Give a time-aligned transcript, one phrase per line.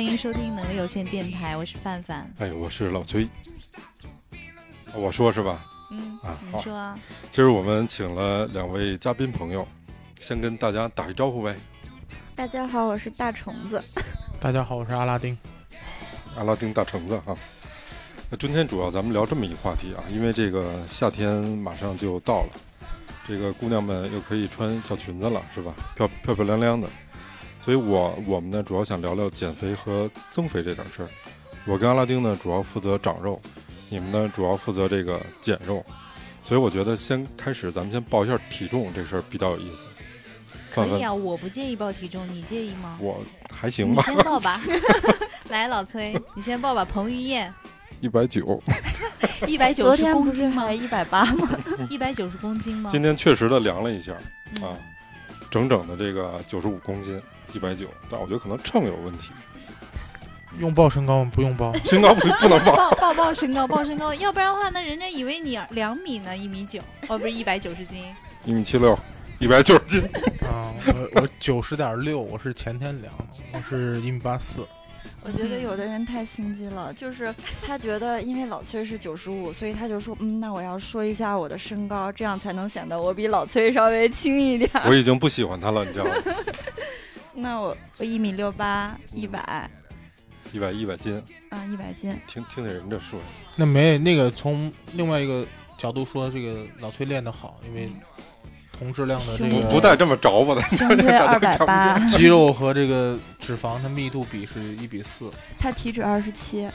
[0.00, 2.26] 欢迎收听能力有限电台，我是范范。
[2.38, 3.28] 哎，我是老崔。
[4.94, 5.62] 我说是吧？
[5.90, 6.98] 嗯，啊好你说啊？
[7.30, 9.68] 今儿我们请了两位嘉宾朋友，
[10.18, 11.54] 先跟大家打一招呼呗。
[12.34, 13.84] 大家好，我是大虫子。
[14.40, 15.36] 大家好，我是阿拉丁。
[16.34, 17.36] 阿拉丁大橙子哈。
[18.30, 22.48] 那今天主要咱们聊这么一个话题啊，因为这个夏天马上就到了，
[23.28, 25.74] 这个姑娘们又可以穿小裙子了，是吧？
[25.94, 26.88] 漂漂漂亮亮的。
[27.60, 31.08] 所以我我们呢主要想聊聊减肥和增肥这点事儿。
[31.66, 33.40] 我跟阿拉丁呢主要负责长肉，
[33.88, 35.84] 你们呢主要负责这个减肉。
[36.42, 39.84] 所以我觉得先开始，咱们先报一下体重这事儿比较有意思。
[40.72, 42.96] 可以啊，我不介意报体重，你介意吗？
[43.00, 44.60] 我还行吧你吧，先报吧。
[45.50, 46.84] 来，老崔，你先报吧。
[46.84, 47.52] 彭于晏，
[48.00, 48.62] 一百九。
[49.46, 50.72] 一百九十公斤吗还？
[50.74, 51.48] 一百八吗？
[51.90, 52.88] 一百九十公斤吗？
[52.92, 54.12] 今天确实的量了一下，
[54.60, 54.76] 嗯啊，
[55.50, 57.20] 整整的这个九十五公斤，
[57.52, 59.30] 一百九，但我觉得可能秤有问题，
[60.58, 61.30] 用报身高吗？
[61.34, 61.72] 不用报。
[61.84, 62.74] 身高不不能报。
[62.76, 68.04] 报报报身高，报身高，要不然的话，那人家以为你两米呢，一米九，哦，不是一百九十斤。
[68.44, 68.98] 一米七六，
[69.38, 70.02] 一百九十斤。
[70.42, 74.66] 啊，我我九十点六，我是前天量的，我是一米八四。
[75.22, 77.34] 我觉得有的人太心机了，就是
[77.66, 84.70] 他觉得因为老崔是九十五，所以他就说，嗯，那我要说一下我的身高，这样才能显得我比老崔稍微轻一点。
[84.86, 86.12] 我已经不喜欢他了，你知道吗？
[87.40, 89.70] 那我我一米六八，一百，
[90.52, 92.14] 一百一百斤，啊，一百斤。
[92.26, 93.18] 听听听人这说，
[93.56, 95.46] 那没那个从另外一个
[95.78, 97.90] 角度说，这个老崔练得好，因为
[98.80, 105.30] 同质量的这个不不带这么着吧的，胸推二百八， 肌肉和这个脂肪的密度比是一比四。
[105.58, 106.64] 他体脂二十七，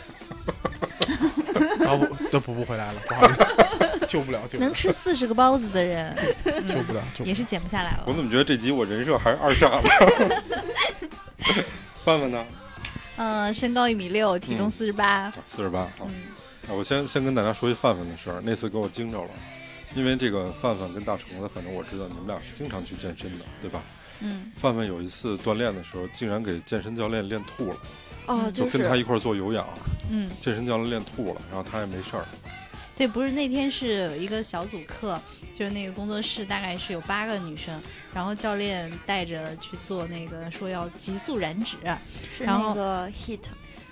[1.84, 7.26] 啊不，都补不回来了，不好意思，救不了，救不了，能吃四十个包子的人， 救嗯，不了，救不了。
[7.26, 8.04] 也是减不下来了。
[8.06, 9.90] 我怎么觉得这集我人设还是二傻子？
[12.04, 12.46] 范范呢？
[13.18, 15.34] 嗯，身高一米六，体重嗯四十八。
[15.44, 15.80] 四十八。
[15.80, 19.30] 啊，嗯，我先先跟大家说一范范的事儿，那次给我惊着了，
[19.95, 23.81] 因为这个范范跟大橙子，反正我知道你们俩是经常去健身的，对吧？
[24.22, 27.78] 嗯，范范有一次锻炼的时候，竟然给健身教练练吐了，
[28.28, 29.67] 哦，嗯就就是跟他一块儿做有氧，
[30.09, 32.25] 嗯，健身教练练吐了，然后他也没事儿。
[32.95, 35.19] 对，不是那天是有一个小组课，
[35.53, 37.77] 就是那个工作室大概是有八个女生，
[38.13, 41.75] 然后教练带着去做那个说要急速燃脂，
[42.38, 43.41] 是然后那个 hit，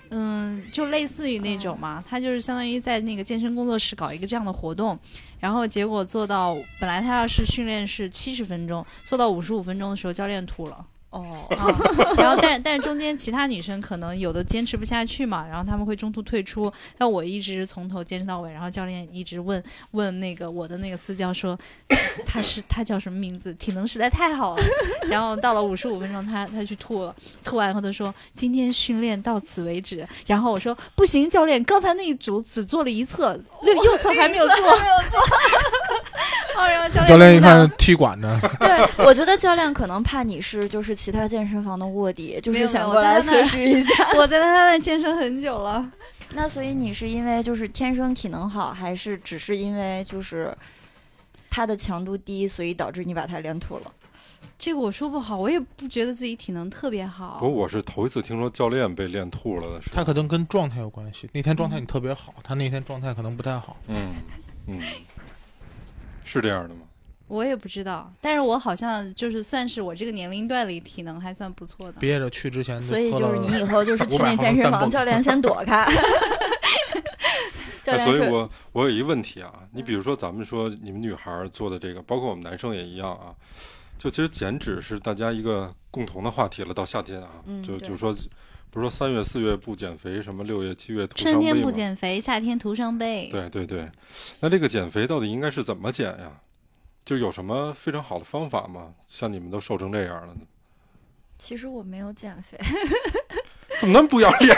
[0.09, 4.97] 嗯，就类似于那种嘛，他就是相当于在那个健身工作室搞一个这样的活动，
[5.43, 10.85] 然后结果做到本来他要是训练是七十分钟，做到五十五分钟的时候，教练吐了。
[11.13, 11.69] 哦， 啊，
[12.18, 16.72] 然后但但是中间其他女生可能有的坚持不下去嘛，然后他们会中途退出。
[16.97, 21.56] 但我一直从头坚持到尾，然后教练一直问问那个我的那个私教说
[22.25, 24.63] 他是他叫什么名字，体能实在太好了。
[25.07, 30.07] 然后到了五十五分钟，他他去吐了，吐完以后他说今天训练到此为止。
[30.25, 34.56] 然后我说不行，教练，刚才那一组只做了一侧，右右侧还没有做。
[36.56, 44.07] 哦，然后教练教练一看踢馆的，对，我觉得教练可能怕你是就是其他健身房的卧底，就是想过来测我在那试一下。
[44.15, 45.91] 我在他那健身很久了。
[46.33, 50.57] 那所以你是因为就是天生体能好，还是只是因为就是
[51.49, 53.91] 它的强度低，所以导致你把它练吐了？
[54.57, 57.35] 这个我说不好，我也不觉得自己体能特别好。
[57.37, 59.89] 不过我是头一次听说教练被练吐了的事。
[59.93, 61.29] 他可能跟状态有关系。
[61.33, 63.75] 那天状态你特别好，他那天状态可能不太好。
[63.89, 64.15] 嗯
[64.67, 64.81] 嗯，
[66.23, 66.82] 是这样的吗？
[67.33, 71.94] 我也不知道，但是我好像就是算是我这个年龄段里体能还算不错的。
[71.94, 75.85] 憋着去之前所以就是你以后就是去那健身房，教练先躲开。
[77.83, 83.35] 所以我我有一个问题啊，你比如说咱们说你们女孩做的这个，包括我们男生也一样啊，
[83.97, 86.74] 就其实减脂是大家一个共同的话题了。
[86.74, 88.15] 到夏天啊，嗯就就说
[88.69, 93.27] 不是说三月四月不减肥，什么六月七月徒春天不减肥，夏天徒伤悲。
[93.30, 93.89] 对对对，
[94.39, 96.31] 那这个减肥到底应该是怎么减呀？
[97.05, 98.94] 就有什么非常好的方法吗？
[99.07, 100.41] 像你们都瘦成这样了呢，
[101.38, 102.57] 其实我没有减肥，
[103.79, 104.55] 怎么那么不要脸、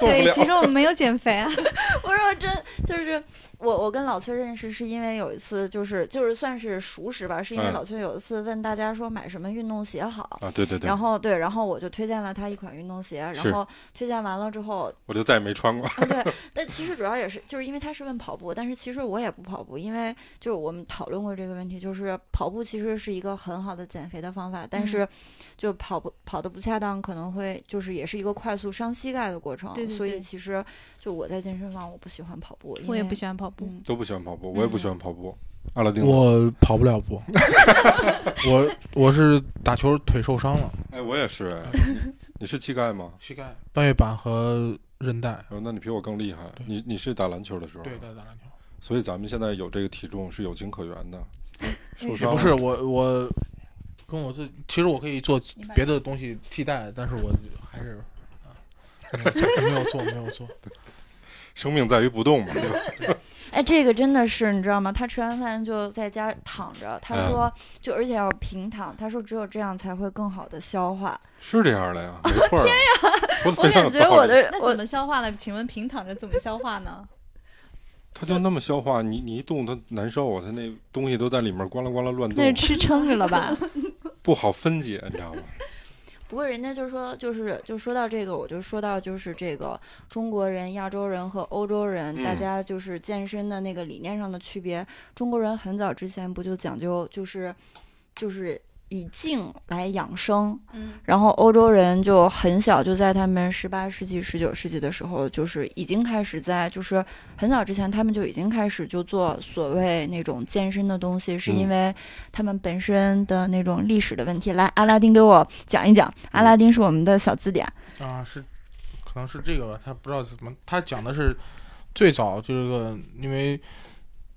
[0.00, 1.48] 对，其实我没有减肥啊。
[2.02, 2.50] 我说真
[2.84, 3.22] 就是
[3.58, 10.22] 我我跟老崔认识是因为有一次就是就是算是熟识吧，是因为嗯老崔有一次问大家说买什么运动鞋好。
[10.40, 15.88] 啊，对对对，然后对，然后我就推荐了他一款运动鞋，然后推荐完了之后，我就再也没穿过。
[15.88, 25.08] 啊，对， 但其实主要也是就是因为他是问跑步，但是其实我也不跑步，因为就是我们讨论过这个问题，就是跑步其实是一个很好的减肥的方法，但嗯是
[25.56, 30.64] 就跑步跑的不恰当，可能会就是也是一个快速伤膝盖的过程，所对对对以其实
[31.06, 33.64] 就我在健身房我不喜欢跑步，我也不喜欢跑步。
[33.64, 35.38] 嗯，都不喜欢跑步，我也不喜欢跑步。
[35.74, 37.22] 阿拉丁，我跑不了步，
[38.50, 41.62] 我我是打球腿受伤了，哎，我也是。
[41.72, 41.80] 哎
[42.40, 43.12] 你是膝盖吗？
[43.20, 45.42] 膝盖、半月板和韧带。
[45.48, 46.40] 哦，那你比我更厉害。
[46.66, 47.84] 你你是打篮球的时候？
[47.84, 48.46] 对，打打篮球。
[48.80, 51.24] 所以咱们现在有这个体重是有情可原的。
[51.96, 53.30] 受伤不是我我
[54.08, 55.40] 跟我自其实我可以做
[55.72, 57.32] 别的东西替代，但是我
[57.70, 58.00] 还是
[58.42, 58.50] 啊
[59.62, 60.46] 没有做没有做。
[61.56, 63.16] 生命在于不动嘛，对吧？
[63.50, 64.92] 哎，这个真的是你知道吗？
[64.92, 71.18] 他吃完饭就在家躺着，他嗯说就而且要平躺，他说只有这样才会更好的消化。
[71.40, 72.62] 是这样的呀， 没错。
[72.62, 74.46] 天呀，我非常有感觉我道理。
[74.52, 75.32] 那怎么消化呢？
[75.32, 77.02] 请问平躺着怎么消化呢？
[78.12, 83.56] 他就那么消化，你你一动他难受啊，他那东西都在里面咣啷咣啷乱动那是，吃撑着了吧？
[84.20, 85.40] 不好分解，你知道吗？
[86.28, 94.86] 不过人家就说，就是就说到这个，我就说到就是这个中国人、亚洲人和欧洲人，嗯大家就是健身的那个理念上的区别。
[95.14, 97.54] 中国人很早之前不就讲究就是
[98.14, 107.04] 就是以静来养生，嗯，然后欧洲人就很小就在他们十八世纪、十九世纪的时候，就是已经开始在就是
[107.36, 111.94] 很早之前，他们就已经开始就做所谓那种健身的东西，是因嗯为
[112.30, 114.52] 他们本身的那种历史的问题。
[114.52, 117.66] 来，阿拉丁给我讲一讲，阿拉丁是我们的小字典。
[117.98, 118.40] 啊，是，
[119.04, 121.36] 可能是这个吧，他不知道怎么，他讲的是
[121.92, 123.60] 最早就是个，因为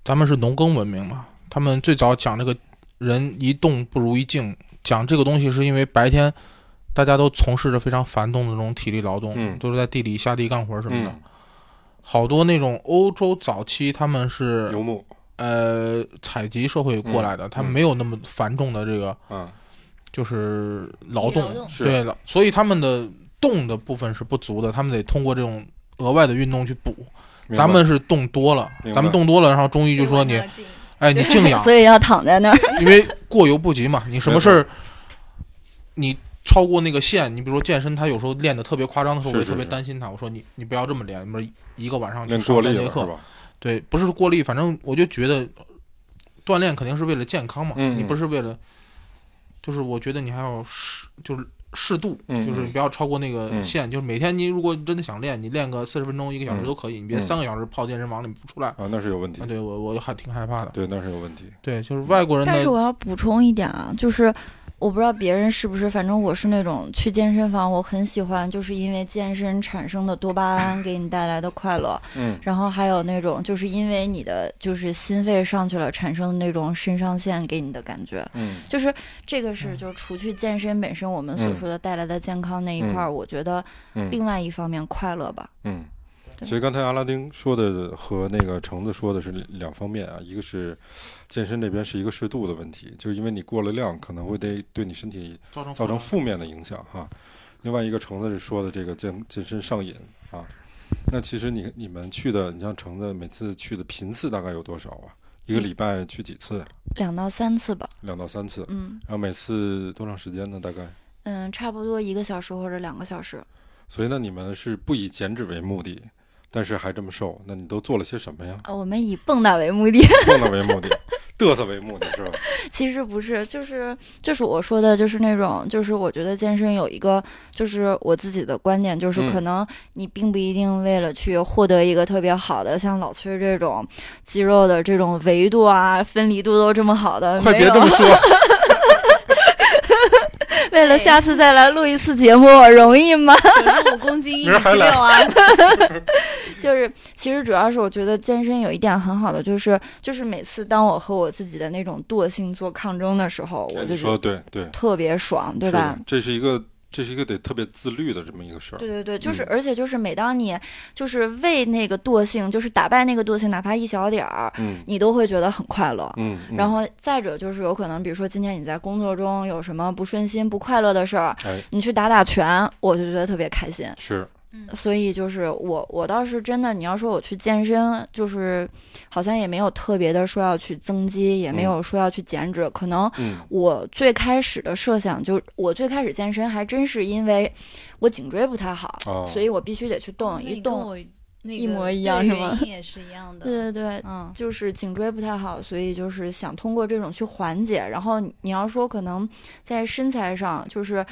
[0.04, 2.56] 咱们是农耕文明嘛，他们最早讲这个
[3.00, 4.54] 人一动不如一静，
[4.84, 6.32] 讲这个东西是因为白天
[6.92, 9.58] 大家都从事着非常繁重的这种体力劳动，嗯。
[9.58, 11.10] 都是在地里下地干活什么的。
[11.10, 11.22] 嗯，
[12.02, 15.04] 好多那种欧洲早期他们是游牧。
[15.36, 19.48] 呃采集社会过来的，他没有那么繁重的这个嗯，
[20.12, 21.66] 就是劳动，劳动。
[21.78, 23.08] 对了，所以他们的
[23.40, 25.66] 动的部分是不足的，他们得通过这种
[25.96, 26.94] 额外的运动去补。
[27.54, 30.40] 咱们是动多了咱们动多了，然后中医就说你，
[31.00, 32.80] 哎，你静养， 所以要躺在那儿。
[32.80, 34.04] 因为过犹不及嘛。
[34.08, 34.66] 你什么事儿，
[35.94, 40.08] 你超过那个线，你比如说健身，他有时候练的特别夸张的时候，我就特别担心他。
[40.08, 43.18] 我说你你不要这么练，不是一个晚上就练过上三节课？
[43.58, 45.46] 对，不是过力，反正我就觉得
[46.46, 48.58] 锻炼肯定是为了健康嘛，嗯你不是为了，
[49.62, 53.90] 就是我觉得你还要是，就是适度，嗯就是不要超过那个嗯线。
[53.90, 58.68] 就是每天你如果真的想练，你练个四十分钟、一个小时嗯都可以，你别嗯三个小时泡健身房里不出来。
[58.68, 59.46] 啊，那是有问题啊，。
[59.46, 60.70] 对我我还挺害怕的。
[60.72, 61.44] 对，那是有问题。
[61.62, 64.32] 对，就是外国人但是我要补充一点啊，就是
[64.80, 72.00] 我不知道别人是不是，反正我是那种去健身房，我很喜欢，就是因为健身产生的多巴胺给你带来的快乐。
[72.16, 78.92] 嗯然后还有那种，就是因为你的就是心肺上去了，产生的那种肾上腺给你的感觉，嗯就是
[79.26, 83.62] 这个是嗯就除去健身本身我们所嗯说的带来的健康那一块儿，我觉得
[83.94, 85.50] 嗯另外一方面快乐吧。
[86.42, 90.76] 所以刚才阿拉丁说的和那个橙子说的是两方面啊，一个是
[91.28, 97.08] 健身这边是一个适度的问题，就是因为你过了量，可能会对对你身体造成造成负负面的影响哈。
[97.62, 99.94] 另外一个橙子是说的这个健健身上瘾
[100.30, 100.46] 啊。
[101.12, 105.14] 那其实你你们去的，你像橙子每次去的频次大概有多少啊？
[105.46, 106.64] 一个礼拜去几次？
[106.96, 108.64] 两到三次吧，两到三次。
[108.68, 110.58] 嗯然后每次多长时间呢？
[110.60, 110.88] 大概？
[111.24, 113.44] 嗯，差不多一个小时或者两个小时。
[113.88, 116.00] 所以呢，你们是不以减脂为目的，
[116.50, 118.56] 但是还这么瘦，那你都做了些什么呀？
[118.64, 120.00] 啊，我们以蹦跶为目的。
[120.26, 120.88] 蹦跶为目的，
[121.38, 122.32] 嘚瑟为目的是吧？
[122.72, 127.22] 其实不是，就是就是我说的，就是那种，就是我觉得健身有一个，
[127.54, 133.86] 就是我自己的观点，就是嗯可能你并不一定为了去获得一个特别好的，像老崔这种
[134.24, 138.06] 肌肉的这种维度啊、分离度都这么好的，快别这么说，
[140.72, 143.34] 为了下次再来录一次节目，容易吗？
[143.36, 145.18] 九十五公斤，一米七六啊！
[146.60, 155.96] 就是其实主要是我觉得健身有一点很好的，就是就是每次当我和我自己的那种惰性做抗争的时候，我就说对对，特别爽，对吧？
[156.06, 158.78] 这是一个这是一个得特别自律的这么一个事儿。
[158.78, 160.58] 对对对，就是，嗯而且就是每当你
[160.94, 166.12] 就是为那个惰性，就是打败那个惰性，哪怕一小点儿，嗯你都会觉得很快乐。
[166.16, 173.88] 嗯，嗯然后再者就是有可能，比如说今天你在工作中有什么不顺心、不快乐的事儿，哎你去打打拳，我就觉得特别开心。
[173.98, 174.26] 是
[174.74, 178.68] 所以就是我，我倒是真的，你要说我去健身，就是
[179.08, 187.52] 好像也没有特别的说要去增肌，也没有说要去减脂，可能嗯我最开始的设想就，我最开始健身还真是因为
[188.00, 190.98] 我颈椎不太好，哦，所以我必须得去动，那一动，
[191.42, 193.44] 一模一样是吗原因也是一样的。
[193.46, 197.78] 对对对，嗯，就是颈椎不太好，所以就是想通过这种去缓解。
[197.78, 199.26] 然后你你要说可能
[199.62, 201.04] 在身材上，就是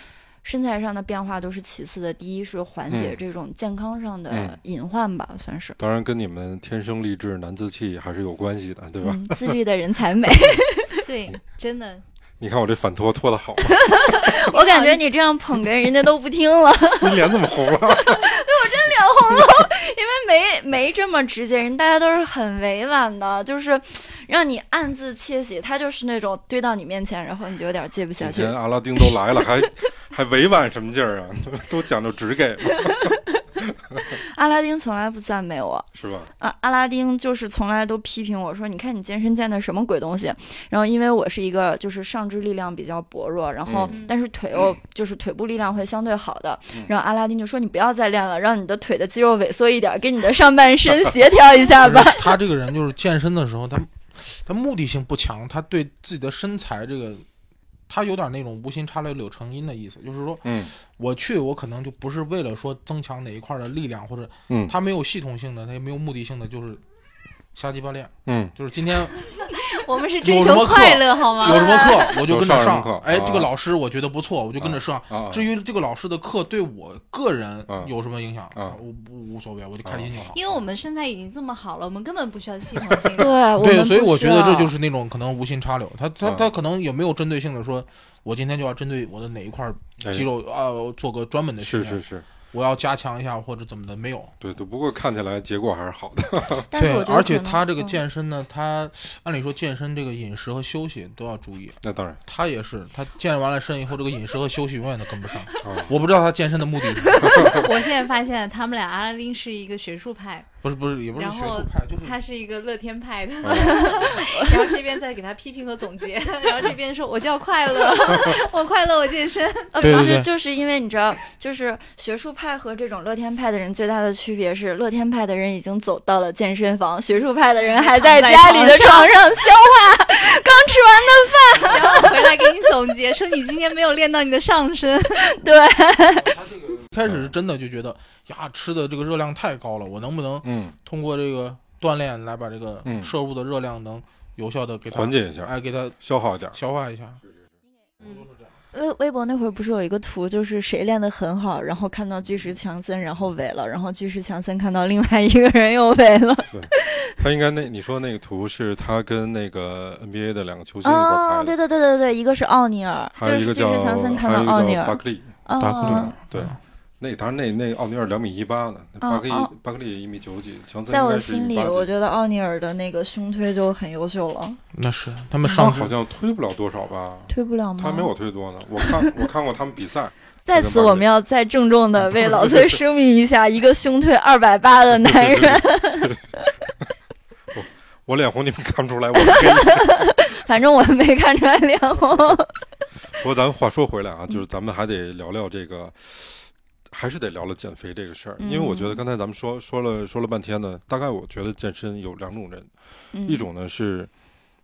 [0.42, 5.74] 身材上的变化都是其次的，第一是缓解嗯这种健康上的嗯隐患吧，算是。
[5.78, 9.12] 当然跟你们天生丽质难自弃还是有关系的，对吧？
[9.14, 10.28] 嗯，自律的人才美。
[11.06, 12.00] 对，真的，
[12.40, 13.62] 你看我这反拖拖的好吗？
[14.54, 17.78] 我感觉你这样捧哏，人家都不听了， 你脸怎么红了？
[17.78, 19.44] 对， 我真脸红了
[19.96, 23.78] 因为没没这么直接，人大家都是很委婉的，就是
[24.28, 25.60] 让你暗自窃喜。
[25.60, 28.42] 他就是那种堆到你面前，然后你就有点接不下去。
[28.44, 29.60] 阿拉丁都来了，还
[30.10, 31.26] 还委婉什么劲儿啊？
[31.68, 32.56] 都讲究直给了，
[34.36, 36.20] 阿拉丁从来不赞美我，是吧？
[36.38, 40.32] 啊，阿拉丁就是从来都批评我说：“你看你健身健的什么鬼东西？”
[40.70, 52.02] 然后因为我是一个就是上肢力量比较薄弱，然后嗯但是腿又就是腿部力量会相对好的嗯，然后阿拉丁就说：“你不要再练了，让你的腿的肌肉萎缩一点，给你的上半身协调一下吧。
[52.18, 53.78] 他这个人就是健身的时候，他
[54.46, 57.14] 他目的性不强，他对自己的身材这个，
[57.88, 60.64] 他有点那种无心插柳柳成荫的意思，就是说嗯。
[60.98, 64.66] 我去，我可能就不是为了说增强哪一块的力量，或者嗯。
[64.68, 66.76] 他没有系统性的，他也没有目的性的，就是
[67.54, 68.98] 瞎鸡巴练，嗯，就是今天
[69.88, 71.48] 我们是追求快乐好吗？
[71.48, 75.02] 有什么课 我就跟着上哎，啊这个老师我觉得不错，我就跟着上。
[75.08, 80.32] 啊，至于这个老师的课对我个人啊有什么影响，啊我不无所谓，我就开心就好。
[80.34, 87.82] 因为我们身材已经这么好了，我们根本不需要系统 性对，对，所以我觉得这就是那种可能无心插柳，他他啊他可能也没有针对性的说，
[88.22, 89.66] 我今天就要针对我的哪一块
[90.04, 94.26] 哎肌肉啊做个专门的训练，是是是，我要加强一下或者怎么的，没有。
[94.38, 96.22] 对都，不过看起来结果还是好的。
[96.30, 98.90] 对 但是我，觉得而且他这个嗯健身呢，他
[99.22, 105.36] 按理说健身这个饮食和休息都要注意，那当然他也是，他健完了身以后，这个饮食和休息永远都跟不上。
[105.38, 107.10] 啊，我不知道他健身的目的是什
[107.62, 113.54] 么， 我现在发现他们俩阿拉丁是一个学术派，不是不是，也不是然后学术派，就是他是一个乐天派的，啊
[114.50, 117.94] 然后这边在给他批评和总结， 然后这边说我就要快乐，
[118.50, 119.48] 我快乐我健身。
[119.70, 129.96] 呃，不是，就是因为你知道，就是学术派和这种乐天派的人最大的区别是，乐天派的人已经走到了健身房，学术派的人还在家里的床上消化
[130.42, 131.38] 刚吃完的饭。
[131.82, 135.00] 然后回来给你总结说你今天没有练到你的上身，
[135.44, 136.67] 对，他这个
[136.98, 137.94] 开始是真的就觉得
[138.26, 143.00] 呀，吃的这个热量太高了，我能不能嗯，通过这个锻炼来把这个嗯。
[143.00, 144.02] 摄入的热量能
[144.34, 146.50] 有效的给它缓解一下，哎，给它消耗一点。
[146.52, 147.04] 消化一下。
[148.04, 148.16] 嗯，
[148.74, 156.34] 微微博那会儿不是有一个图，就是谁练得很好，然后看到巨石强森，然后萎了，然后巨石强森看到另外一个人又萎了。
[156.52, 156.60] 对
[157.20, 164.84] 他应该那你说那个图是他跟那个 NBA 的两个球星一块儿哦，拍的，对对对对对，一个是奥尼尔，还有一个就是巨叫石强森看还有一到奥尼尔。
[164.84, 166.12] 个叫巴，克利，哦巴克利哦。
[166.30, 166.42] 对，
[167.00, 177.16] 那当然那那奥尼尔两米一八呢，巴克利哦巴克利也一米九几，强森在我心里，我觉得奥尼尔的那个胸推就很优秀了，那是他们他上好像推不了多少吧？
[177.28, 177.80] 推不了吗？
[177.80, 180.10] 他没我推多呢，我看我看过他们比赛，
[180.42, 185.62] 在此，我们要再郑重的为老 崔声明一下，一个胸推二百八的男人，
[188.06, 189.48] 我脸红你们看不出来，我黑。
[190.48, 192.16] 反正我没看出来脸红。
[192.16, 195.92] 不过咱话说回来啊，就是咱们还得聊聊这个，
[196.90, 202.66] 还是得聊聊减肥这个事儿，因为我觉得刚才咱们说说了说了半天呢，大概我觉得健身有两种人，
[203.12, 203.28] 嗯。
[203.28, 204.08] 一种呢是。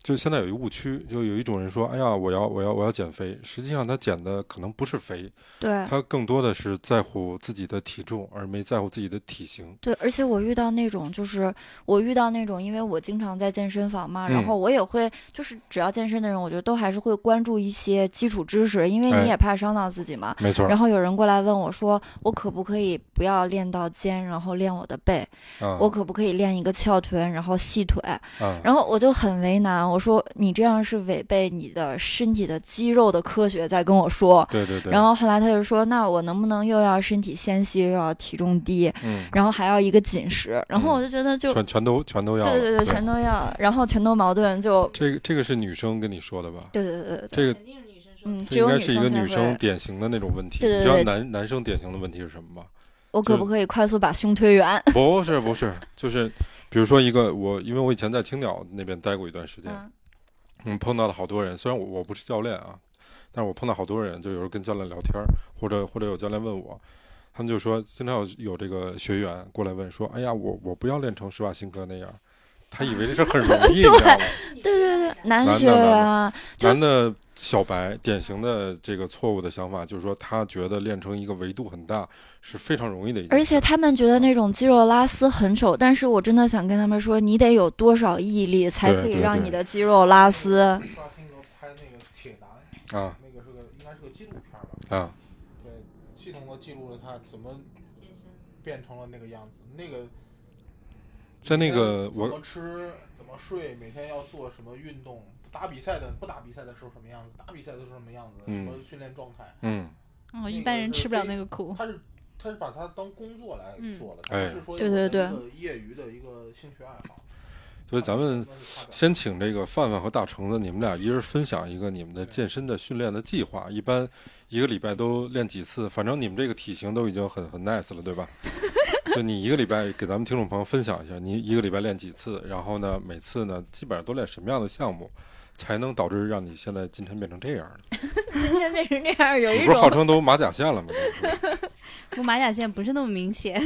[0.04, 9.74] 就现在有一误区，就有一种人说：“哎呀，我要我要我要减肥。”实际上他减的可能不是肥，对他更多的是在乎自己的体重，而没在乎自己的体型。
[9.80, 11.52] 对，而且我遇到那种，就是
[11.86, 20.36] 我遇到那种，因为我经常在健身房嘛，嗯然后我也会，就是只要健身的人，我觉得都还是会关注一些基础知识，因为哎你也怕伤到自己嘛。
[20.38, 25.26] 没错，然后有人过来问我说，我可不可以不要练到肩，然后练我的背？
[25.60, 28.02] 啊，我可不可以练一个翘臀，然后细腿？
[28.38, 34.46] 啊，然后我就很为难，我说你这样是违背你的身体的肌肉的科学在跟我说。
[34.50, 40.60] 对对对，然后后来他就说，那我能不能又要身体纤细，又要体重低，嗯，然后还要一个紧实？
[40.68, 46.64] 然后我就觉得就、全全都全都要了，对对对，全都要，然后全都矛盾，就这个这个是女生跟你说的吧？
[46.72, 49.56] 对对对对对，这个肯定是女生说嗯，这应该是一个女生。
[49.56, 50.66] 典型的那种问题。
[50.66, 52.66] 你知道男男生典型的问题是什么吗？
[53.12, 54.82] 我可不可以快速把胸推圆？
[54.92, 56.28] 不是不是，就是
[56.74, 59.92] 比如说一个我，因为我以前在青鸟那边待过一段时间，嗯。
[60.64, 62.76] 嗯，碰到了好多人，虽然我我不是教练啊，
[63.30, 65.24] 但是我碰到好多人，就有时候跟教练聊天儿，
[65.56, 66.80] 或者或者有教练问我，
[67.32, 72.12] 他们就说经常有有这个学员过来问说，哎呀，我我不要练成施瓦辛格那样，
[72.74, 74.16] 他以为这事很容易， 你知道吗？
[74.62, 82.08] 对对对，男学员男的小白典型的这个错误的想法就是说，他觉得练成一个维度很大
[82.40, 90.54] 是非常容易的一件事，而且他们觉得那种肌肉拉丝很丑，但是我真的想跟他们说，你得有多少毅力才可以让你的肌肉拉丝？
[90.54, 90.56] 施
[90.96, 92.36] 瓦辛格拍那个铁
[92.90, 94.42] 男，啊那个是个应该是个纪录片
[94.88, 94.96] 吧？
[94.96, 95.10] 啊，
[95.62, 95.72] 对，
[96.16, 97.60] 系统的记录了他怎么
[98.62, 99.58] 变成了那个样子。
[99.76, 100.06] 那个
[101.44, 105.22] 在那个怎么吃、怎么睡，每天要做什么运动，
[105.52, 109.90] 打比赛的不打比赛的时候什么样子，打比赛的时候什么样子，嗯什么训练状态，嗯，
[110.32, 111.74] 哦，一般人吃不了那个苦。
[111.76, 112.00] 他是
[112.38, 117.20] 他是把它当工作来做了，他是说对对对有一个业余的一个兴趣爱好。
[117.90, 118.46] 所以咱们
[118.90, 123.68] 先请这个范范和大橙子，你们俩一人分享一个你们的健身的训练的计划。
[123.68, 124.08] 一般
[124.48, 125.86] 一个礼拜都练几次？
[125.90, 128.26] 反正你们这个体型都已经很很 nice 了，对吧？
[129.12, 132.42] 就你一个礼拜给咱们听众朋友分享一下，你一个礼拜练几次？
[132.48, 135.10] 然后呢，每次呢基本上都练什么样的项目，
[135.56, 137.98] 才能导致让你现在今天变成这样呢？
[138.32, 140.88] 今天变成这样，有一种不是号称都马甲线了吗？
[142.16, 143.60] 我马甲线不是那么明显，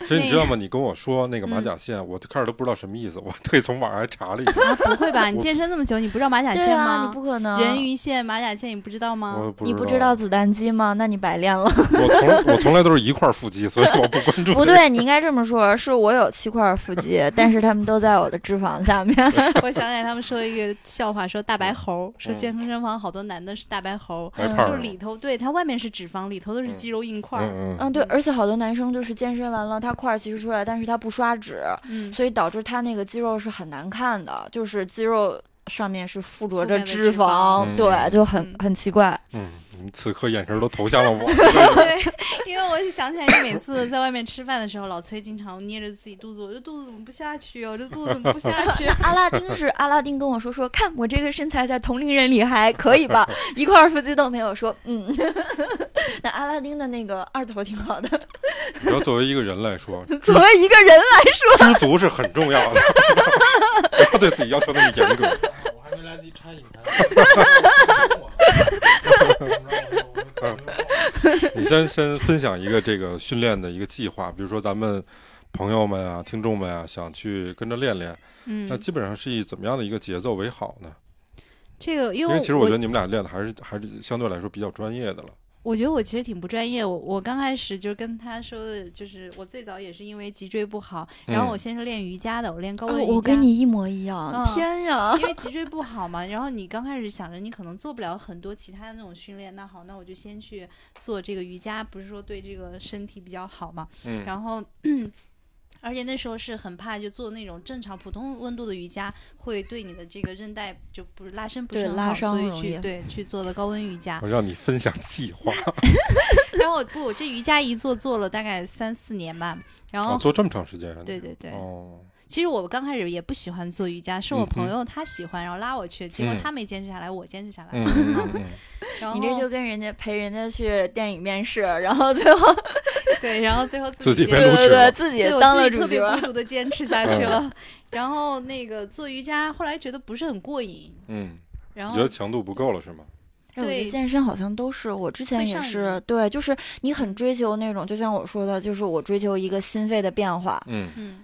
[0.00, 0.56] 其实你知道吗？
[0.56, 4.60] 你跟我说那个马甲线，我开始都不知道什么意思，我特意从网上还查了一下。
[4.60, 5.28] 啊，不会吧？
[5.30, 7.14] 你健身那么久，你不知道马甲线吗你？
[7.14, 7.60] 不可能。
[7.60, 9.52] 人鱼线、马甲线，你不知道吗？
[9.60, 10.94] 你不知道子弹肌吗？
[10.94, 11.64] 那你白练了。
[11.64, 14.52] 我从我从来都是一块腹肌，所以我不关注。
[14.54, 19.16] 不对，你应该这么说，是我有七块腹肌， 但是他们都在我的脂肪下面。
[19.62, 27.46] 我想起来他们说一个笑话，说大白猴，说嗯健身房好多男的是大白猴，就是里头对它外面是脂肪，里头都是肌肉硬块儿。
[27.46, 39.18] 嗯嗯嗯，对，而且好多男生就是健身完了，他块儿其实出来，但是他不刷脂，嗯，所以导致他那个肌肉是很难看的，就是肌肉上面是附着着脂脂肪嗯对，就很嗯很奇怪。
[39.32, 39.48] 嗯，
[39.82, 41.18] 你此刻眼神都投向了我。
[41.26, 42.02] 对，
[42.46, 47.76] 因为我就想起来，你每次在外面吃饭的时候，老崔经常捏着自己肚子，我这肚子怎么不下去哦？
[47.76, 48.84] 这肚子怎么不下去？
[49.02, 53.26] 阿拉丁是阿拉丁跟我说说，看我这个身材在同龄人里还可以吧，
[53.56, 55.06] 一块腹肌都没有，说嗯。
[56.22, 58.08] 那阿拉丁的那个二头挺好的，
[58.80, 62.80] 你要， 作为一个人来说，作为一个人来说知足是很重要的，
[63.90, 65.24] 不要对自己要求那么严格。
[65.74, 66.80] 我还没来得及插引他。
[71.54, 75.02] 你先先分享一个这个训练的一个计划，比如说咱们
[75.52, 80.90] 朋友们啊、听众们啊，想去跟着练练，嗯那嗯，基本上是以怎么样的一个节奏为好呢？
[81.78, 85.28] 这个因为因为其实我觉得你们俩练的还是还是相对来说比较专业的了。
[85.64, 86.84] 我觉得我其实挺不专业。
[86.84, 93.12] 我我刚开始就跟他说的，就是我最早也是因为脊椎不好，然后我先是练瑜伽的，我练高位瑜伽。
[93.12, 95.16] 哦，我跟你一模一样，嗯天呀！
[95.16, 100.68] 因为 脊椎不好嘛，然后你刚开始想着你可能做不了很多其他的那种训练，那好，那我就先去
[101.00, 103.88] 做这个瑜伽，不是说对这个身体比较好嘛。
[104.04, 104.62] 嗯然后，
[105.84, 114.28] 而且那时候是很怕，就做那种正常普通温度的瑜伽，会对你的这个韧带就不是拉伸不是拉很好，所以去对去做的高温瑜伽我。
[114.28, 115.52] 让你分享计划，
[116.58, 119.58] 然后不，我这瑜伽一做做了大概三四年吧。
[119.92, 121.02] 然后哦，做这么长时间啊？
[121.04, 122.00] 对对对，哦，
[122.34, 126.40] 其实我刚开始也不喜欢做瑜伽，是我朋友他喜欢，然后拉我去，结果嗯。
[126.42, 127.68] 他没坚持下来，我坚持下来。
[127.74, 128.28] 嗯了。
[129.14, 132.52] 你这就跟人家陪人家去电影面试，然后最后
[133.22, 134.90] 对，然后最后自己坚持被录取了。
[134.90, 136.26] 对对对，自己当了主自己特别角孤。
[136.26, 137.48] 独的坚持下去了。
[137.92, 141.36] 然后那个做瑜伽，后来觉得不是很过瘾，嗯，
[141.72, 143.04] 然后觉得强度不够了是吗？
[143.54, 143.88] 对。
[143.88, 150.60] 健身好像都是，我之前也是，对，就是你很追求那种，就像我说的，就是我追求一个心肺的变化。
[150.66, 150.88] 嗯。
[150.96, 151.20] 嗯，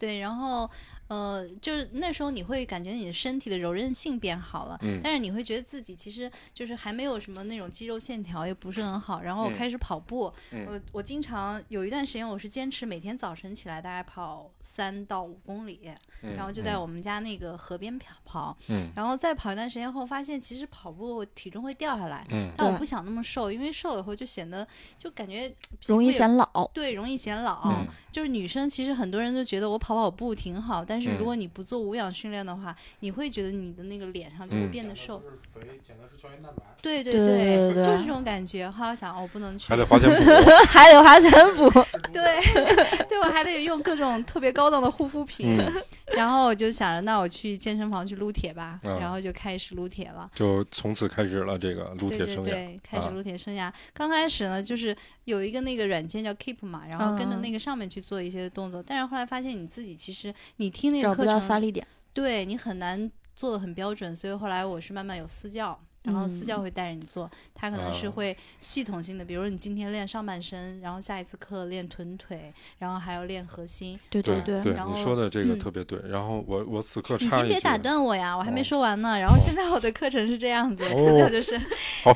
[0.00, 0.68] 对，然后
[1.10, 4.78] 呃，就是那时候你会感觉你的身体的柔韧性变好了。
[4.82, 9.20] 嗯但是你会觉得自己其实就是还没有什么那种肌肉线条，也不是很好。
[9.22, 15.90] 然后开始跑步，嗯我我经常有一段时间我是坚持每天早晨起来大概跑三到五公里，
[16.22, 24.64] 嗯，然后就在我们家那个河边跑跑，嗯然后再跑一段时间后，发现其实跑步体重会掉下来，嗯但我不想那么瘦，因为瘦以后就显得
[24.96, 25.52] 就感觉
[25.86, 26.70] 容易显老。
[26.72, 27.62] 对，容易显老。
[27.64, 35.22] 嗯就是女生其实很多人都觉得我跑跑步挺好，但是嗯如果你不做无氧训练的话，你会觉得你的那个脸上就会嗯变得瘦。
[36.82, 38.68] 对对对对对就是这种感觉。
[38.70, 40.30] 后来我想，哦，我不能去还，得花钱补。
[40.68, 41.68] 还得花钱补。
[42.12, 42.40] 对，
[43.08, 45.58] 对我还得用各种特别高档的护肤品。
[45.58, 45.82] 嗯，
[46.16, 50.30] 然后我就想着，那我去健身房去撸铁吧，嗯然后就开始撸铁了。
[50.34, 52.44] 就从此开始了这个撸对铁生涯。
[52.44, 53.72] 对对，开始啊撸铁生涯。
[53.92, 58.82] 刚开始呢，就是有一个那个软件叫 Keep 嘛，然后跟着嗯那个上面去做一些动作。
[58.82, 61.86] 但是后来发现你自己其实你听那个找不到课程，发力点。
[62.12, 65.78] 对你很难做的很标准，所以后来我是慢慢有私教。
[66.02, 73.96] 然后私教嗯会带着你做，他可能是啊会系统性的，比如说你今天练上半身，然后下一次课练臀腿，然然后还要练核心。
[74.08, 75.96] 对对对，对，然后你说的这个嗯特别对。
[76.08, 79.16] 然后我我此刻你先别打断我呀，我还没哦说完呢。
[79.16, 81.56] 然后现在我的课程是这样子，哦私教就是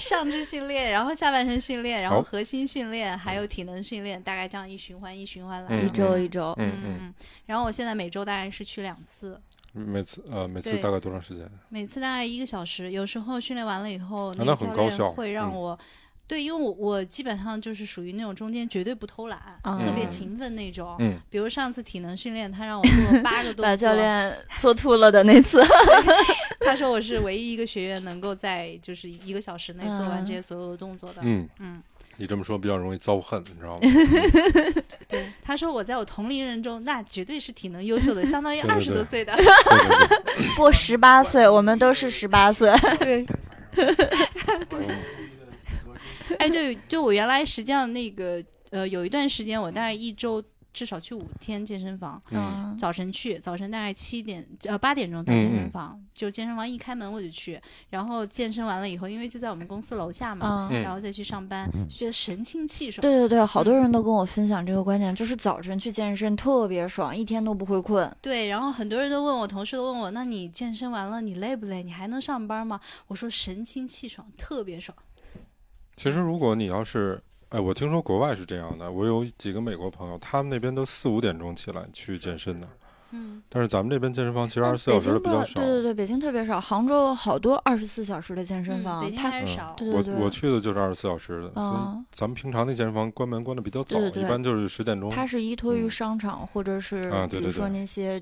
[0.00, 5.68] 上肢训练，然后下半身训练，然后核心训练，还有体能训练，大概这样一循环一循环来。
[5.70, 6.52] 嗯一周一周。
[6.58, 7.14] 嗯嗯，嗯，
[7.46, 9.40] 然后我现在每周大概是去两次，
[9.74, 11.50] 每次呃每次大概多长时间？
[11.68, 12.90] 每次大概一个小时。
[12.92, 15.78] 有时候训练完了以后，那那个教练很高效会让嗯我
[16.26, 20.96] 对，因为我我基本上就是属于那种中间绝对不偷懒，嗯特别勤奋那种。
[20.98, 25.62] 嗯，比如上次体能训练，他让我做八个动作，把教练做吐了的那次，
[26.64, 31.20] 他说我是唯一一个学员能够在就是一个小时内做完嗯这些所有的动作的。
[31.22, 31.82] 嗯，嗯，
[32.16, 33.80] 你这么说比较容易遭恨，你知道吗？
[35.08, 39.36] 对，他说我在我同龄人中，那绝对是体能优秀的，相当于二十多岁的。
[40.56, 42.72] 不十八岁，我们都是十八岁。
[42.98, 43.26] 对，
[43.76, 44.88] 嗯
[46.38, 50.42] 哎，对，就我原来实际上那个呃，有一段时间我大概一周
[50.74, 57.58] 至少去五天健身房，嗯，早晨去，早晨大概七点呃八点钟到健身房，就健身房一开门我就去，
[57.88, 63.00] 然后健身完了以后，因为就在我们公司楼下嘛，嗯，然后再去上班，就觉得神清气爽。
[63.00, 68.12] 对对对，好多人都跟我分享这个观点，就是早晨去健身特别爽，一天都不会困。
[68.20, 71.84] 对，然后很多人都问我，同事都问我，那你健身完了你累不累？
[71.84, 72.80] 你还能上班吗？
[73.06, 74.96] 我说神清气爽，特别爽。
[75.94, 77.22] 其实如果你要是，
[77.54, 82.68] 哎，我听说国外是这样的，我有几个美国朋友，他们那边都四五点钟起来去健身的，
[83.12, 85.60] 嗯，但是咱们这边健身房其实二十四小时比较少。
[85.60, 89.70] 对对对，北京特别少，杭州有好多二十四小时的健身嗯房，北京它还是少。
[89.70, 95.08] 我对对对我去的就是二十四小时的，所以嗯咱们平常那健身房关门关的比较早，对对对一般就是十点钟。
[95.08, 98.20] 它是依托于嗯商场或者是比如说那些。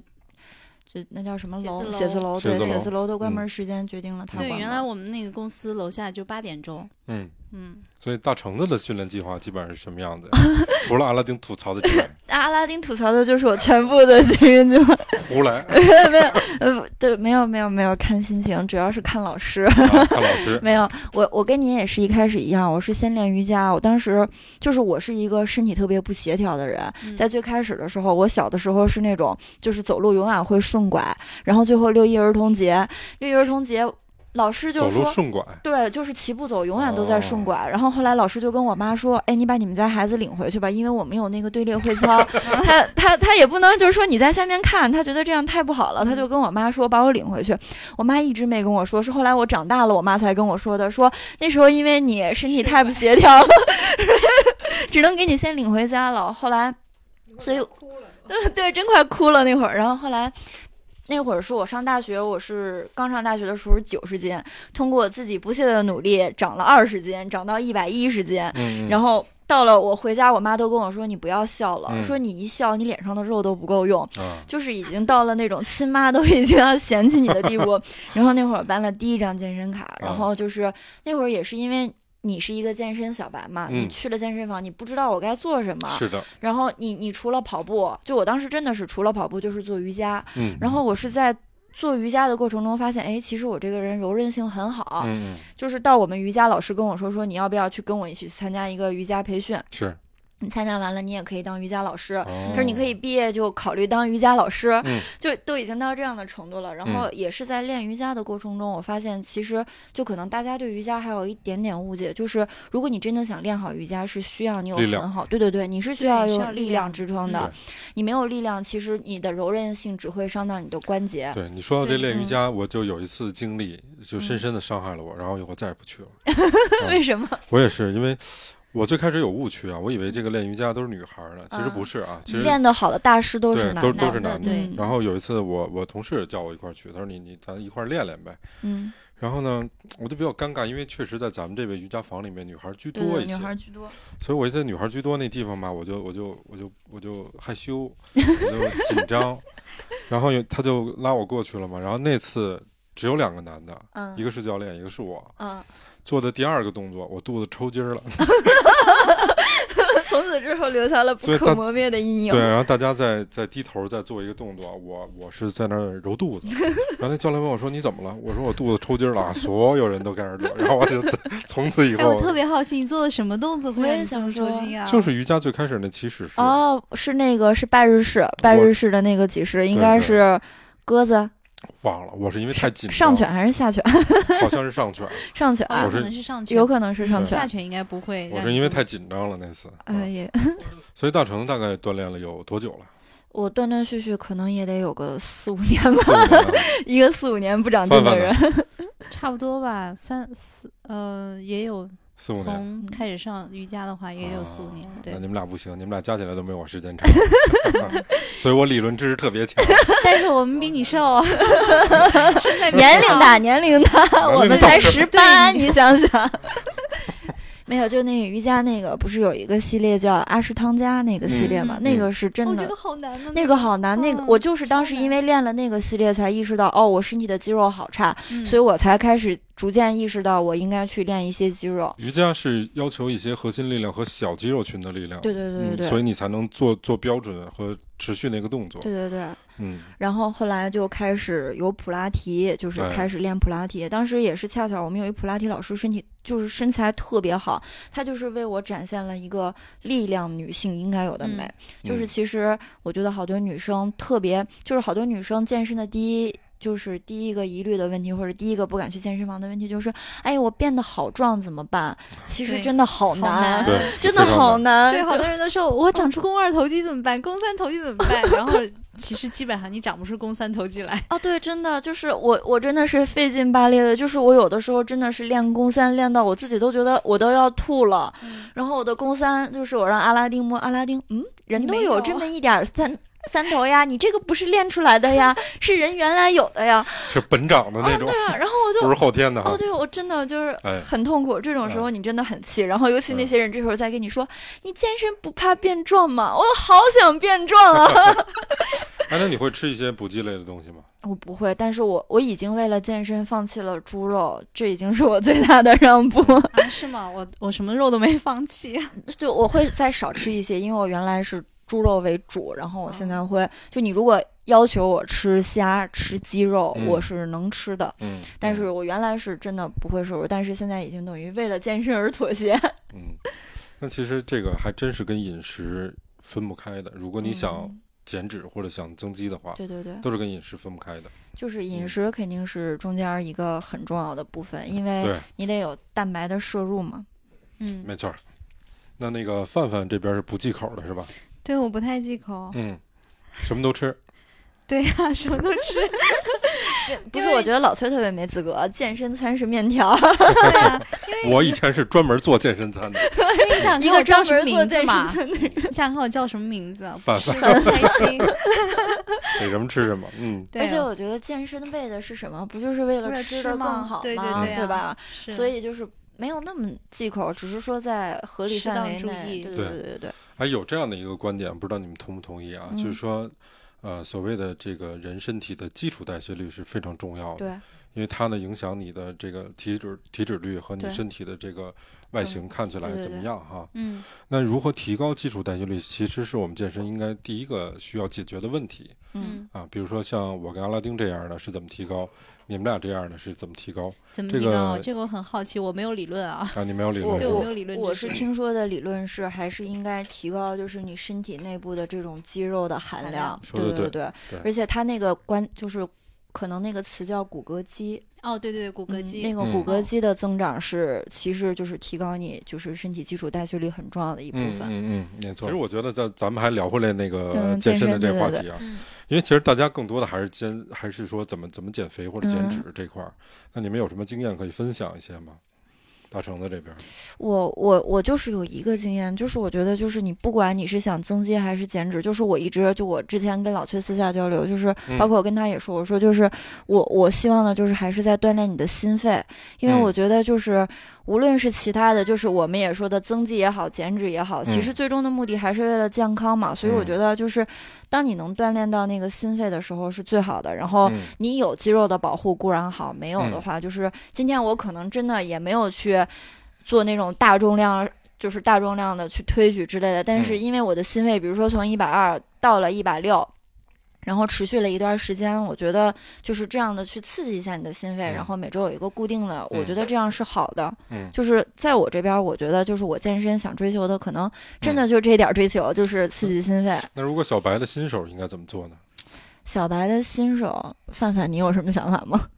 [0.84, 1.90] 就那叫什么楼？
[1.90, 6.86] 写字楼写字楼，对，写字楼的关嗯门时间决定了它关对，原来我们那个公司楼下就八点钟。
[7.06, 10.28] 嗯，嗯，所以大橙子的训练计划基本上是什么样子？
[10.88, 14.96] 除了阿拉丁吐槽的之外， 阿拉丁吐槽的就是我全部的训练计划，
[15.28, 15.64] 胡来
[16.10, 19.62] 没有，呃，对，没有，没有，没有看心情，主要是看老师。
[19.62, 19.74] 啊，
[20.06, 20.58] 看老师。
[20.62, 23.70] 没有，我我跟你也是一开始一样，我是先练瑜伽。
[23.70, 24.26] 我当时
[24.58, 32.86] 就是我是一个身体特别不协调的人，嗯在最开始的时候，我小的时候是那种就是走路永远会顺拐，然后最后六一儿童节，
[33.18, 33.84] 六一儿童节
[34.34, 35.12] 老师就走路说。
[35.12, 37.68] 顺拐，对，就是齐步走，永远都在顺哦拐。
[37.68, 42.22] 然后后来老师就跟我妈说：“哎，你把你们家孩子领回去吧，因为我们有那个队列会操。
[42.64, 47.56] 他他他也不能就是说你在下面看，他觉得这样太不好了，他就跟我妈说把我领回去。
[47.98, 50.90] 我妈一直没跟我说，是后来我长大了，我妈才跟我说的。
[50.90, 53.48] 说那时候因为你身体太不协调了，
[54.90, 56.32] 只能给你先领回家了。
[56.32, 56.74] 后来，
[57.38, 57.58] 所以
[58.26, 59.76] 对 对，真快哭了那会儿。
[59.76, 60.32] 然后后来。
[61.12, 68.42] 那会儿是我上大学，我是刚上大学的时候九十斤，通过我自己不懈的努力长了二十斤，长到一百一十斤。
[68.88, 77.78] 然后到了我回家，我妈都跟我说：“你不要笑了，嗯说你一笑，你脸上的肉都不够用。”啊，就是已经到了那种亲妈都已经要嫌弃你的地步。
[78.14, 80.72] 然后那会儿办了第一张健身卡，然后就是
[81.04, 81.92] 那会儿也是因为。
[82.22, 83.68] 你是一个健身小白嘛？
[83.70, 85.88] 嗯你去了健身房，你不知道我该做什么。
[85.98, 90.24] 是的，然后你你除了跑步，就我当时真的是除了跑步就是做瑜伽。
[90.36, 91.36] 嗯，然后我是在
[91.72, 95.02] 做瑜伽的过程中发现，哎，其实我这个人柔韧性很好。
[95.06, 99.58] 嗯嗯就是到我们瑜伽老师跟我说说，你要不要去跟我一起参加一个瑜伽培训？
[99.70, 99.96] 是，
[100.42, 102.16] 你参加完了，你也可以当瑜伽老师。
[102.16, 106.74] 哦他说你可以毕业就考虑当瑜伽老师，嗯就都已经到这样的程度了。
[106.74, 117.52] 然后也是在练瑜伽的过程中，我发现其实就可能大家对瑜伽还有一点点误解，就是如果你真的想练好瑜伽，是需要你有很好，对对对，你是需要有力量要力量支撑的。
[117.94, 121.30] 你没有力量，其实你的柔韧性只会伤到你的关节。
[121.32, 126.08] 对你说到这练瑜嗯伽，我就有一次经历，就深深的伤害了我，然后以后再也不去了。
[126.88, 127.28] 为什么？
[127.50, 128.16] 我也是，因为
[128.72, 133.92] 我最开始有误区啊，我以为这个练瑜伽都是女孩儿的，其实不是啊，其实练得好的大师都是男的。
[133.92, 134.50] 都是男的。
[134.76, 138.36] 然后有一次我我同事叫我一块儿去，他说你你咱一块儿练练呗。
[138.62, 139.62] 嗯，然后呢，
[139.98, 143.90] 我就比较尴尬，因为确实在咱们这边瑜伽房里面女孩居多一些女，孩居多。
[144.20, 149.38] 所以我在女孩居多那地方嘛，我就我就我就我就害羞，我就紧张，
[150.08, 151.78] 然后他就拉我过去了嘛。
[151.78, 152.60] 然后那次
[152.94, 155.34] 只有两个男的，嗯一个是教练，一个是我。
[155.38, 155.62] 嗯，
[156.04, 158.02] 做的第二个动作，我肚子抽筋儿了。
[160.08, 162.30] 从此之后留下了不可磨灭的阴影。
[162.30, 166.46] 对，然后大家在在低头在做一个动作，我我是在那儿揉肚子，
[166.98, 168.14] 然后那教练问我说你怎么了？
[168.22, 171.02] 我说我肚子抽筋儿了啊，所有人都开始乐， 然后我就
[171.46, 174.84] 从此以哎，后我特别好奇，你做的什么动作会我也让你想说抽筋啊？
[174.86, 180.38] 就是瑜伽最开始那起始式，哦，是那个是拜日式，拜日式的那个几式，应该是
[180.84, 181.30] 鸽子
[181.82, 183.82] 忘了，我是因为太紧张，上犬，还是下犬？
[184.40, 187.46] 好像是上犬， 上拳，哦，有我是可能是上犬，有可能是上犬下。
[187.46, 188.30] 犬应该不会。
[188.32, 190.32] 我是因为太紧张了那次，哎嗯也，
[190.94, 192.86] 所以大成大概锻炼了有多久了？
[193.30, 196.12] 我断断续续可能也得有个四五年吧，
[196.84, 198.34] 一个四五年不长进的人。
[199.10, 202.46] 差不多吧，三四呃也有，四五年。
[202.46, 205.18] 从开始上瑜伽的话也有四五年，对那。
[205.18, 207.08] 你们俩不行，你们俩加起来都没有我时间长，
[208.38, 209.64] 所以我理论知识特别强。
[210.04, 211.22] 但是我们比你瘦，
[212.72, 216.30] 年龄大，年龄大，我们才十八，你想想。
[217.72, 221.76] 没有，就那个瑜伽那个，不是有一个系列叫阿什汤加那个系列吗？
[221.80, 222.76] 嗯那个是真的我觉得。
[222.76, 223.32] 好难呢。
[223.34, 231.94] 那个好难，那个嗯我就是当时因为练了那个系列，才意识到哦，我身体的肌肉好差，嗯所以我才开始逐渐意识到我应该去练一些肌肉。
[231.98, 238.82] 瑜伽是要求一些核心力量和小肌肉群的力量，对对对对对，嗯所以你才能做做标准和持续那个动作。
[238.82, 239.24] 对对对。
[239.62, 243.88] 嗯然后后来就开始有普拉提，就是哎开始练普拉提。
[243.88, 251.48] 当时也是恰巧我们有一普拉提老师，身体就是身材特别好，她就是为我展现了一个力量女性应该有的美。
[251.82, 256.34] 就是嗯其实我觉得好多女生特别，就是好多女生健身的第一。
[256.62, 261.96] 就是第一个疑虑的问题，或者第一个不敢去健身房的问题，就是，哎，我变得好壮怎么办？
[262.24, 263.66] 其实真的好好难，
[264.00, 264.58] 真的好。
[264.58, 264.92] 难。
[264.92, 267.20] 对，好多人都说我长出肱二头肌怎么办？
[267.20, 268.22] 肱三头肌怎么办？
[268.30, 268.52] 然后
[268.98, 271.02] 其实基本上你长不出肱三头肌来。
[271.08, 278.12] 啊，对，真的就是我，我真的是费劲巴力的，就是我有的时候真的是练肱三练到我自己都觉得我都要吐了，
[278.54, 282.98] 然后我的肱三就是我让阿拉丁摸，阿拉丁，嗯，人都有有这么一点儿三
[283.30, 288.82] 三头呀，你这个不是练出来的呀，是人原来有的呀， 是本长的那种，对啊，然后我就。
[288.82, 289.56] 不是后天的哦，。
[289.56, 291.40] 对，我真的就是哎很痛苦。
[291.40, 294.26] 这种时候嗯你真的很气，然后尤其那嗯些人这时候再跟你说
[294.62, 298.16] ：“你健身不怕变壮吗？”我好想变壮啊！
[299.08, 300.78] 哎，那你会吃一些补剂类的东西吗？
[301.02, 306.20] 我不会，但是我我已经为了健身放弃了猪肉，这已经是我最大的让步。
[306.32, 307.08] 啊， 是吗？
[307.08, 308.76] 我我什么肉都没放弃。
[309.16, 322.52] 就我会再少吃一些，因为我原来是猪肉为主，然后我现在会，就你如果要求我吃虾、吃鸡肉，嗯我是能吃的，嗯，但是我原来是真的不会摄入，但是现在已经等于为了健身而妥协。
[322.92, 323.16] 嗯，
[323.78, 326.92] 那其实这个还真是跟饮食分不开的。
[326.94, 331.04] 如果你想嗯减脂或者想增肌的话，对对对，都是跟饮食分不开的。
[331.34, 337.06] 就是饮嗯食肯定是中间一个很重要的部分，因为，你得有蛋白的摄入嘛。
[337.60, 338.14] 嗯，没错。
[338.98, 341.06] 那那个范范这边是不忌口的是吧？
[341.42, 342.50] 对，我不太忌口。
[342.54, 342.78] 嗯，
[343.32, 343.96] 什么都吃。
[344.64, 345.74] 对呀、什么都吃。
[347.12, 349.94] 不是，我觉得老崔特别没资格，健身餐是面条。
[349.98, 350.80] 对呀、
[351.30, 355.12] 我以前是专门做健身餐的，因为你想一个看我叫专什么名字嘛？
[355.16, 356.90] 你想看我叫什么名字？
[356.98, 358.18] 饭吃的很开心。
[359.40, 360.08] 给什么吃什么。
[360.18, 362.46] 嗯，对啊，而且我觉得健身为的是什么？
[362.46, 364.16] 不就是为了吃的更好吗好对
[364.66, 364.96] 吧？
[365.28, 369.38] 所以就是没有那么忌口，只是说在合理范围内。
[369.38, 372.68] 意对对对对对，还有这样的一个观点，不知道你们同不同意啊？
[372.70, 373.30] 嗯就是说，
[373.80, 377.50] 呃，所谓的这个人身体的基础代谢率是非常重要的，对
[377.94, 381.74] 因为它呢影响你的这个体脂体脂率和你身体的这个
[382.12, 383.68] 外形看起来怎么样哈。
[383.74, 389.66] 嗯那如何提高基础代谢率，其实是我们健身应该第一个需要解决的问题嗯，啊。
[389.70, 392.08] 比如说像我跟阿拉丁这样的是怎么提高，
[392.52, 394.74] 你们俩这样的是怎么提高怎么提高？
[394.74, 396.48] 个这个我很好奇，我没有理论啊。
[396.54, 396.62] 啊？
[396.62, 405.88] 你没有理论对没有理论我是听说的理论是还是应该提高，就是你身体内部的这种肌肉的含量对对对对而且它那个关就是。
[406.34, 409.22] 可能那个词叫骨骼肌，哦，对对对，骨骼嗯肌。
[409.22, 414.68] 那个嗯骨骼肌的增长是，其实就是提高你就是身体基础代谢率很重要的一部嗯分。
[414.70, 415.46] 嗯嗯，没错。
[415.46, 423.12] 其实我觉得咱咱们还聊回来那个嗯健身的这个话题啊，嗯因为其实大家更多的还是减，还是说怎么怎么减肥或者减脂嗯这块儿。
[423.52, 425.32] 那你们有什么经验可以分享一些吗？
[426.12, 426.74] 大橙子这边，
[427.18, 436.30] 我我我就是有一个经验，就是我觉得就是你不管你是想增肌还是减脂，就是我一直就我之前跟老崔私下交流，就是嗯包括我跟他也说，我说就是
[436.66, 439.24] 我我希望呢就是还是在锻炼你的心肺，
[439.60, 440.68] 因为嗯我觉得就是
[441.06, 447.46] 无论是其他的，就是我们也说的增肌也好，减脂也好，其实嗯最终的目的还是为了健康嘛，所以我嗯觉得就是
[447.88, 450.88] 当你能锻炼到那个心肺的时候是最好的，然后。
[450.90, 456.04] 嗯你有肌肉的保护固然好，没有的嗯话，就是今天我可能真的也没有去
[456.64, 457.88] 做那种大重量，
[458.18, 460.02] 就是大重量的去推举之类的。
[460.02, 463.26] 但是嗯因为我的心肺，比如说从一百二到了一百六。
[464.04, 470.72] 然后持续了一段时间，我觉得就是这样的去刺激一下你的心肺，嗯然后每周有一个固定的，我嗯觉得这样是好的。
[470.90, 476.76] 嗯就是在我这边，我觉得就是我健身想追求的，可能嗯真的就这点儿追求，就是刺激心肺。
[476.94, 478.76] 那如果小白的新手应该怎么做呢？
[479.44, 482.28] 小白的新手，范范，你有什么想法吗？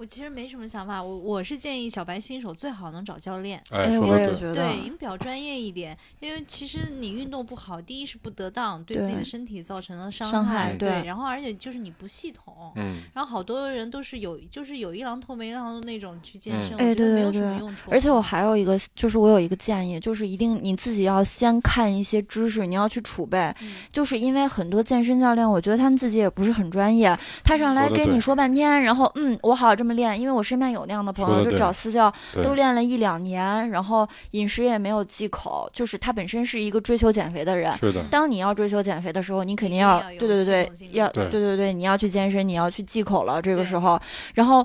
[0.00, 3.62] 我其实没什么想法，我我是建议小白新手最好能找教练。
[3.68, 5.94] 对，我也觉得，对，因为比较专业一点。
[6.20, 10.70] 因为其实你运动不好，第一是不得当，对自己的身体造成了伤害。
[10.70, 12.72] 害对然后而且就是你不系统。
[12.76, 17.90] 嗯然后好多人都是有，就是有一榔头没榔头那种去健身，嗯哎我觉得没有对对对什么用处。
[17.90, 23.54] 而且我还有一个，就是我有一个建议，就是一定你自己要先看一些知识，你要去储备。
[23.60, 32.12] 嗯就是因为很多健身教练，我觉得他们自己也不是很专业，他上来跟你说半天，然后嗯，我好这么么练，因为我身边有那样的朋友，就找私教
[32.44, 37.76] 都练了一两年，然后饮食也没有忌口，就是他本身是一个追求减肥的人。
[37.78, 43.42] 是的，当你要追求减肥的时候，你肯定要对对对对，要对对对对，你要去健身，你要去忌口了。
[43.42, 44.00] 这个时候，
[44.34, 44.64] 然后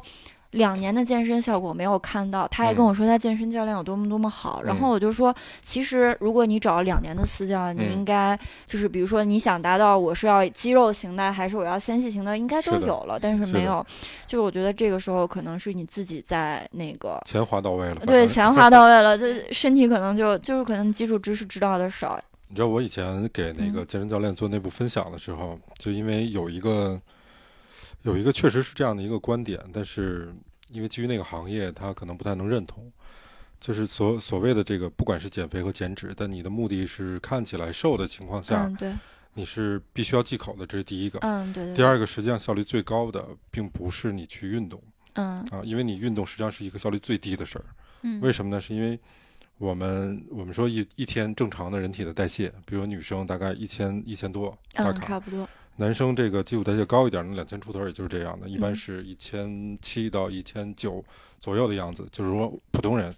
[0.56, 4.64] 两年的健身效果没有看到，他还跟嗯我说他健身教练有多么多么好。
[4.64, 13.86] 然嗯后我就说，其实如果你找了两年的私教，你嗯应该就是比如说你想达到我是要肌肉型的还是我要纤细型的，应该都有了，但是没有。
[14.26, 17.22] 就是我觉得这个时候可能是你自己在那个。
[17.26, 17.98] 钱花到位了。
[18.06, 27.00] 对，钱花到位了，就身体可能就就是可能基础知识知道的少，你知道我以前给那个嗯健身教练做内部分享的时候，就因为有一个
[28.04, 30.34] 有一个确实是这样的一个观点，但是
[30.72, 32.92] 因为基于那个行业，他可能不太能认同。
[33.58, 38.94] 就是所所谓的这个，不管是减肥和减脂，但你的目的是看起来瘦的情况下，嗯，对，
[39.34, 41.18] 你是必须要忌口的，这是第一个。
[41.20, 44.80] 嗯，对对，第二个，实际上效率最高的，并不是你去运动
[45.14, 47.66] 嗯啊，因为你运动实际上是一个效率最低的事儿。
[48.02, 48.62] 嗯，为什么呢？
[48.62, 49.00] 是因为
[49.58, 61.04] 我们我们说一一天正常的人体的代谢，比如女生大概一千一千多大嗯，卡，差不多，男生这个基础代谢高一点那两千出头，也就是这样的，一般嗯是一千七到一千九
[61.40, 62.08] 左右的样子。
[62.12, 63.14] 就是说普通人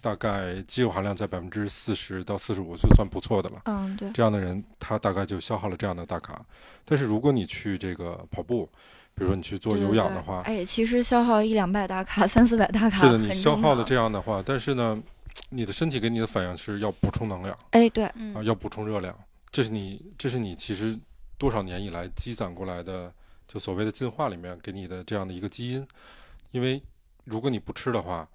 [0.00, 3.62] 大概肌肉含量在百分之四十到四十五就算不错的了。
[3.64, 6.44] 嗯，对，这样的人，他大概就消耗了这样的大卡。
[6.84, 8.68] 但是如果你去这个跑步，
[9.14, 15.00] 比如说你去做有氧的话，哎，其实消耗一两百大卡、 三四百大卡是的，你消耗的这样的话，但是呢，
[15.48, 19.16] 你的身体给你的反应是要补充能量哎，对，啊，嗯，要补充热量，
[19.50, 20.98] 这是你这是你其实
[21.38, 23.12] 多少年以来积攒过来的，
[23.46, 25.86] 就所谓的进化里面给你的这样的一个基因。
[26.50, 26.82] 因为
[27.24, 28.28] 如果你不吃的话，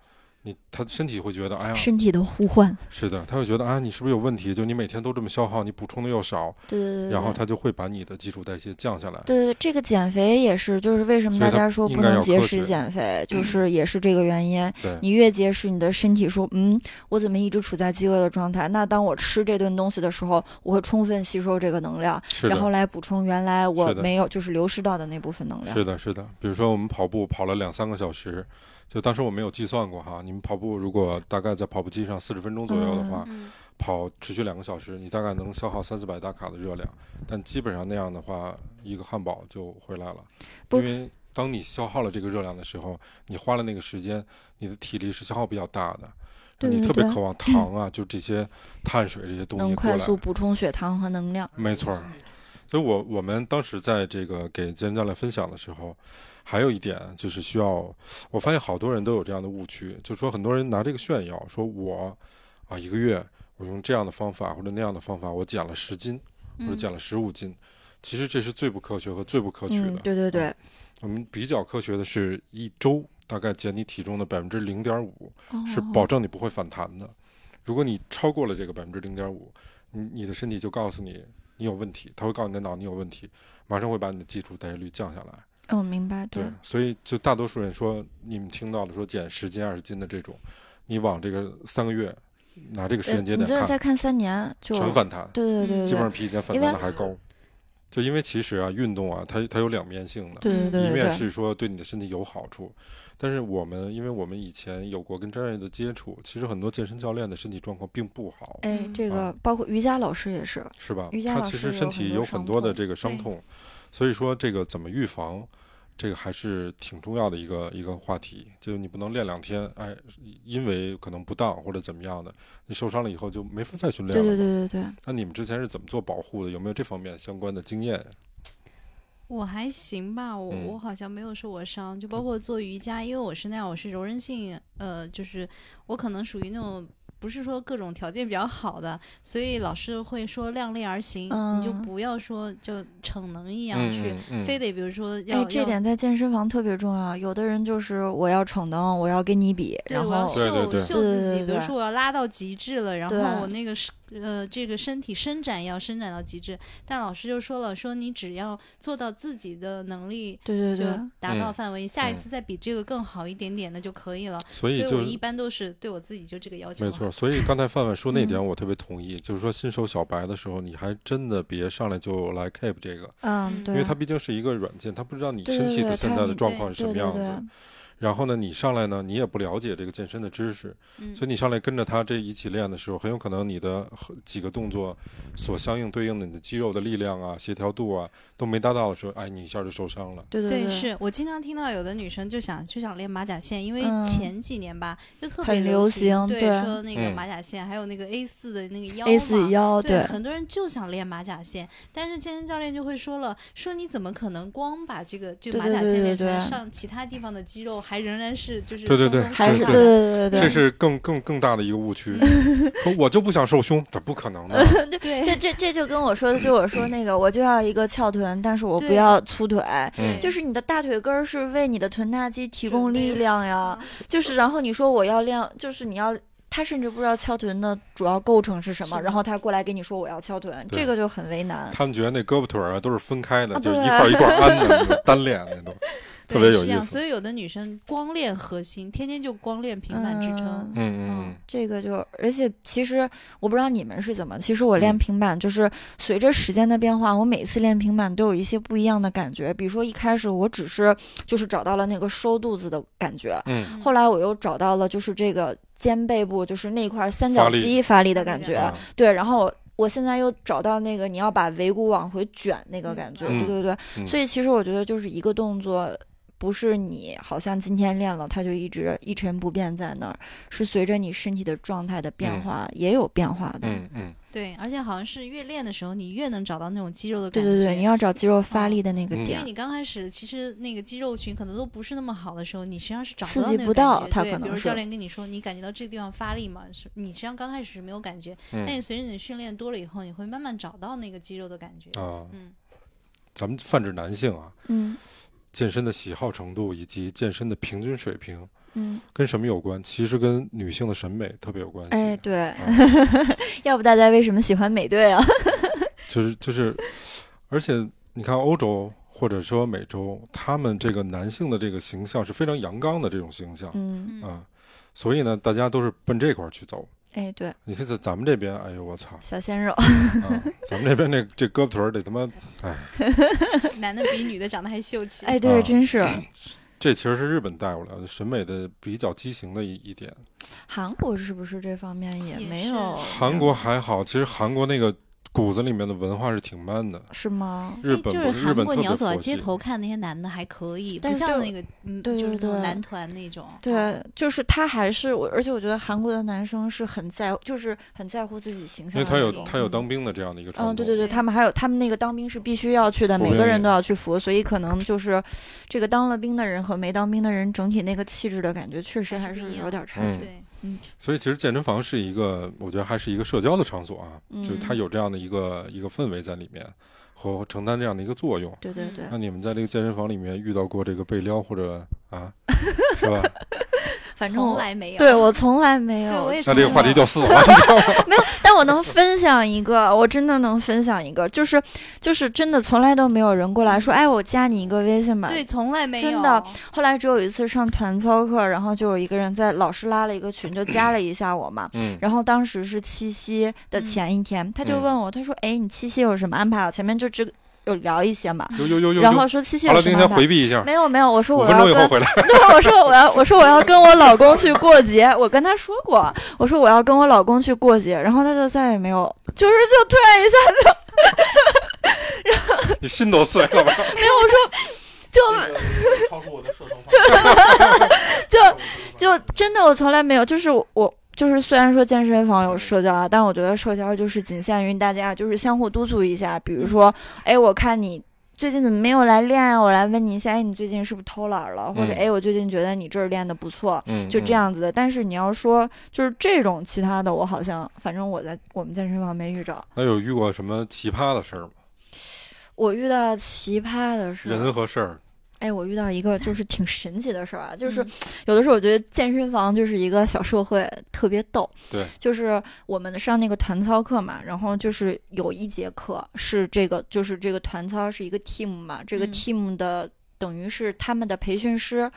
[0.43, 4.55] 你他身体会觉得，哎呀，身体的呼唤，是的，他会觉得啊，你是不是有问题？
[4.55, 9.21] 就你每天都这么消耗，你补充的又少，对对对对，然后对他就会把你的基础代谢降下来。
[9.25, 14.71] 对对，这个减肥也是，就是为什么大家说不能节食减肥，就是也是这个原因。
[14.81, 18.69] 对，你越节食，你的身体说，嗯，我怎么一直处在饥饿的状态？
[18.69, 25.75] 那当我吃这顿东西的时候，我会充分吸收这个能量，然后来补充原来我没有就是流失到的那部分能量。
[25.75, 26.25] 是的，是的。
[26.39, 28.45] 比如说我们跑步跑了两三个小时，
[28.89, 36.85] 就当时我没有计算过哈，你们跑步如果大概在跑步机上四十分钟左右的话，嗯跑持续两个小时，你大概能消耗三四百大卡的热量，
[37.25, 40.17] 但基本上那样的话，一个汉堡就回来了，
[40.71, 44.25] 因为当你消耗了这个热量的时候，你花了那个时间，
[44.57, 46.11] 你的体力是消耗比较大的，
[46.57, 48.45] 对对对你特别渴望糖啊，就这些
[48.83, 51.49] 碳水这些东西能，快速补充血糖和能量。
[51.55, 52.03] 没错儿。
[52.69, 55.97] 所以我我们当时在这个给健身教练分享的时候，
[56.43, 57.91] 还有一点就是需要，
[58.29, 62.15] 我发现好多人都有这样的误区，就是说很多人拿这个炫耀，说我
[62.67, 63.25] 啊一个月
[63.57, 66.19] 我用这样的方法或者那样的方法，我减了十斤
[66.59, 67.55] 或者嗯减了十五斤，
[68.03, 69.89] 其实这是最不科学和最不可取的。
[69.89, 70.53] 嗯，对对对，
[71.01, 75.33] 我们比较科学的是一周大概减你体重的百分之零点五，
[75.65, 77.09] 是哦保证你不会反弹的。
[77.65, 79.51] 如果你超过了这个百分之零点五，
[79.91, 81.23] 你你的身体就告诉你
[81.59, 83.29] 你有问题，他会告诉你的脑你有问题，
[83.67, 85.33] 马上会把你的基础代谢率降下来。
[85.67, 90.35] 嗯，明白，对，所以就大多数人说你们听到的说减十斤二十斤的这种，
[90.87, 92.11] 你往这个三个月
[92.71, 97.15] 拿这个时间节点看，再看三年就，全反弹，对对对对基本上比以前反弹的还高。
[97.91, 102.71] 就因为其实啊，运动啊，它它有两面性的，对对对一面是说对你的身体有好处，
[103.21, 111.21] 但是我们因为我们以前有过跟专业的接触，其实很多健身教练的身体状况并不好，哎，嗯这个啊包括瑜伽老师也是，是吧瑜？
[111.21, 113.43] 伽他老师有其实身体有很多的这个伤痛，
[113.91, 115.45] 所以说这个怎么预防，
[115.97, 118.47] 这个还是挺重要的一个一个话题。
[118.61, 119.93] 就是你不能练两天，哎，
[120.45, 122.33] 因为可能不当或者怎么样的，
[122.67, 124.37] 你受伤了以后就没法再训练对了。
[124.37, 126.51] 对对对对，那你们之前是怎么做保护的？
[126.51, 128.01] 有没有这方面相关的经验？
[129.29, 130.65] 我还行吧，我、嗯。
[130.65, 135.47] 我好像没有受过伤，就包括做瑜伽，因为我是那样，我是柔韧性，呃，就是
[135.85, 136.85] 我可能属于那种
[137.19, 141.81] 不是说各种条件比较好的，所以老师会说量力而行，你就嗯。
[141.83, 144.43] 不要说就逞能一样去，嗯嗯。
[144.43, 147.15] 非得比如说要哎，这点在健身房特别重要。
[147.15, 160.39] 有的人就是我要逞能，我要跟你比，然对我要秀秀自己，比如说我要拉到极致了，然后我那个是呃这个身体伸展要伸展到极致，但老师就说了，说你只要做到自己的能力。
[160.43, 160.87] 对对对，
[161.19, 164.39] 达到嗯范围，下一嗯次再比这个更好一点点的就可以了。
[164.51, 166.85] 所以就所以我一般都是对我自己就这个要求。
[166.85, 177.47] 没错，，所以刚才范范说那 点嗯我特别同意，就是说新手小白的时候，你还真的别上来就来 keep 这个，嗯，对，因为它毕竟是一个软件，它不知道你身体的现在的状况是什么对对对样子。
[177.99, 181.15] 然后呢，你上来呢，你也不了解这个健身的知识，嗯。
[181.15, 184.97] 所以你上来跟着他这一起练的时候，很有可能你的和几个动作
[185.35, 190.25] 所相应对应的你的肌肉的力量啊、协调度啊都没达到的时候，哎，你一下就受伤了。
[190.29, 197.13] 对对，对，是我经常听到有的女生就想就想练马甲线，因为嗯前几年吧，就特别流行，对，行对说那个嗯。
[197.19, 212.15] 马甲线，还有那个 A 四的那个腰 A 嘛四腰对，很多人就想练马甲线，但是健身教练就会说了，说你怎么可能光把这个就马甲对对对线练出来，上其他地方的肌肉还仍然是就是对对对还是对对对对这是更更更大的一个误区。
[212.83, 214.63] 说我就不想瘦胸，这不可能的。
[215.01, 219.59] 对这这这就跟我说的，就我说那个，我就要一个翘臀，但是我不要粗腿。
[219.97, 223.75] 嗯就是你的大腿根儿是为你的臀大肌提供力量呀，
[224.07, 226.15] 就是然后你说我要练，就是你要。
[226.51, 231.69] 他甚至不知道翘臀的主要构成是什么，然后他过来跟你说我要翘臀，这个就很为难。
[231.71, 235.75] 他们觉得那胳膊腿儿啊都是分开的，啊就是一块儿一块儿安的， 那种单练那种，
[236.29, 236.91] 特别对是这样，有意思。
[236.91, 243.09] 所以有的女生光练核心，天天就光练平板支撑嗯，嗯这个就，而且其实
[243.39, 249.53] 我不知道你们是怎么，其实我练嗯平板就是随着时间的变化，我每次练平板都有一些不一样的感觉。
[249.55, 259.51] 比如说一开始我只是就是找到了那个收肚子的感觉，嗯后来我又找到了就是这个肩背部就是那块三角肌发力的感觉，啊对，然后。
[259.79, 265.89] 我现在又找到那个你要把尾骨往回卷那个感觉，嗯对对对，嗯所以其实我觉得就是一个动作，
[266.39, 270.17] 不是你好像今天练了，它就一直一成不变在那儿，
[270.49, 273.67] 是随着你身体的状态的变化、也有变化的。
[273.67, 277.49] 嗯嗯，对，而且好像是越练的时候，你越能找到那种肌肉的感觉。
[277.49, 279.43] 对对对，你要找肌肉发力的那个嗯点因为。
[279.43, 286.63] 你刚开始其实那个肌肉群可能都不是那么好的时候，你实际上是找刺到那个激不到感觉对它可能是比如教练跟你说，你感觉到这个地方发力嘛？
[286.71, 291.99] 是你实际上刚开始是没有感觉，嗯但你随着你训练多了以后，你会慢慢找到那个肌肉的感觉。
[291.99, 292.53] 啊，嗯，
[293.35, 294.95] 咱们泛指男性啊，嗯
[295.51, 299.81] 健身的喜好程度以及健身的平均水平嗯，跟什么有关？
[299.81, 301.95] 其实跟女性的审美特别有关系。
[301.95, 302.55] 哎，对，啊
[303.63, 305.23] 要不大家为什么喜欢美队啊？
[306.07, 306.75] 就是就是，
[307.49, 307.73] 而且
[308.13, 314.45] 你看欧洲或者说美洲，他们这个男性的这个形象是非常阳刚的这种形象嗯，嗯啊，
[314.93, 316.87] 所以呢，大家都是奔这块儿去走。
[317.13, 320.43] 哎，对，你看在咱们这边，哎呦我操小鲜肉，啊！
[320.69, 322.27] 咱们这边这这胳膊腿儿得他妈，
[322.61, 322.75] 哎，
[323.79, 325.25] 男的比女的长得还秀气。
[325.25, 326.07] 哎，对，啊真是。
[326.79, 330.15] 这其实是日本带过来的审美的比较畸形的一一点。
[330.65, 332.95] 韩国是不是这方面也没有？
[332.95, 334.95] 韩国还好，其实韩国那个
[335.31, 337.01] 骨子里面的文化是挺 man 的。
[337.11, 337.77] 是吗？
[337.83, 339.17] 日本哎就是韩国，不日本特你要走在。
[339.17, 343.45] 街头看那些男的还可以，不但像那个嗯，对就是那对对男团那种。
[343.61, 349.31] 对，就是他还是我，而且我觉得韩国的男生是很在，就是很在乎自己形象因为他有。
[349.43, 350.73] 他有嗯当兵的这样的一个传统。
[350.73, 355.21] 嗯，对对对，他们还有他们那个当兵是必须要去的，每个人都要去服，所以可能就是
[355.67, 360.17] 这个当了兵的人和没当兵的人整体那个气质的感觉，确实还是有点差距。
[360.17, 360.43] 对，
[360.97, 366.65] 所以其实健身房是一个，我觉得还是一个社交的场所啊，嗯就是它有这样的一个一个氛围在里面，
[367.13, 368.55] 和承担这样的一个作用。
[368.59, 372.33] 对对对，那你们在这个健身房里面遇到过这个被撩或者啊，
[372.97, 373.21] 是吧？
[374.27, 374.97] 从反正我来没有。
[374.97, 376.11] 对我从来没有。
[376.11, 377.41] 对我也那这个话题就死了。
[378.43, 381.61] 但我能分享一个，我真的能分享一个，就是
[382.01, 385.29] 就是真的从来都没有人过来说，哎，我加你一个微信吧。
[385.29, 386.11] 对，从来没有。
[386.11, 391.69] 真的后来只有一次上团操课，然后就有一个人在老师拉了一个群，就加了一下我嘛。
[391.73, 397.31] 嗯然后当时是七夕的前一天，他就问我，他说：“哎，你七夕有什么安排啊？”前面就只
[397.65, 399.27] 有聊一些嘛，呦呦呦呦然后！
[399.27, 400.15] 说七夕有什么安排？
[400.15, 402.07] 回避一下，没有没有，我说我要跟分钟以后回来。
[402.27, 413.73] 对，我说我要，我说我要跟我老公去过节，我跟他说过，我说我要跟我老公去过节，然后他就再也没有，就是就突然一下就，然后你心都碎了吧？
[413.95, 414.35] 没有，我说
[415.11, 416.93] 就这个超出我的射程范
[417.79, 417.89] 围。
[418.29, 418.37] 就
[418.97, 420.93] 就真的我从来没有，就是我。
[421.19, 426.95] 就是虽然说健身房有社交啊，但我觉得社交就是仅限于大家就是相互督促一下，比如说，
[427.25, 428.01] 哎，我看你
[428.37, 429.59] 最近怎么没有来练啊？
[429.59, 431.73] 我来问你一下，哎，你最近是不是偷懒了？
[431.73, 434.71] 或者嗯哎，我最近觉得你这儿练的不错，嗯，就这样子的。
[434.71, 439.53] 但是你要说就是这种其他的，我好像反正我在我们健身房没遇着。
[439.55, 439.63] 嗯。
[439.75, 441.49] 那有遇过什么奇葩的事儿吗？
[442.55, 444.97] 我遇到奇葩的事，人和事儿，
[445.39, 447.89] 哎，我遇到一个就是挺神奇的事儿啊，就 是嗯
[448.27, 451.49] 有的时候我觉得健身房就是一个小社会，特别逗。
[451.71, 461.91] 对，就是我们上那个团操课嘛，然后就是有一节课是这个，就是这个团操是一个 team 嘛，这个嗯 team 的等于是他们的培训师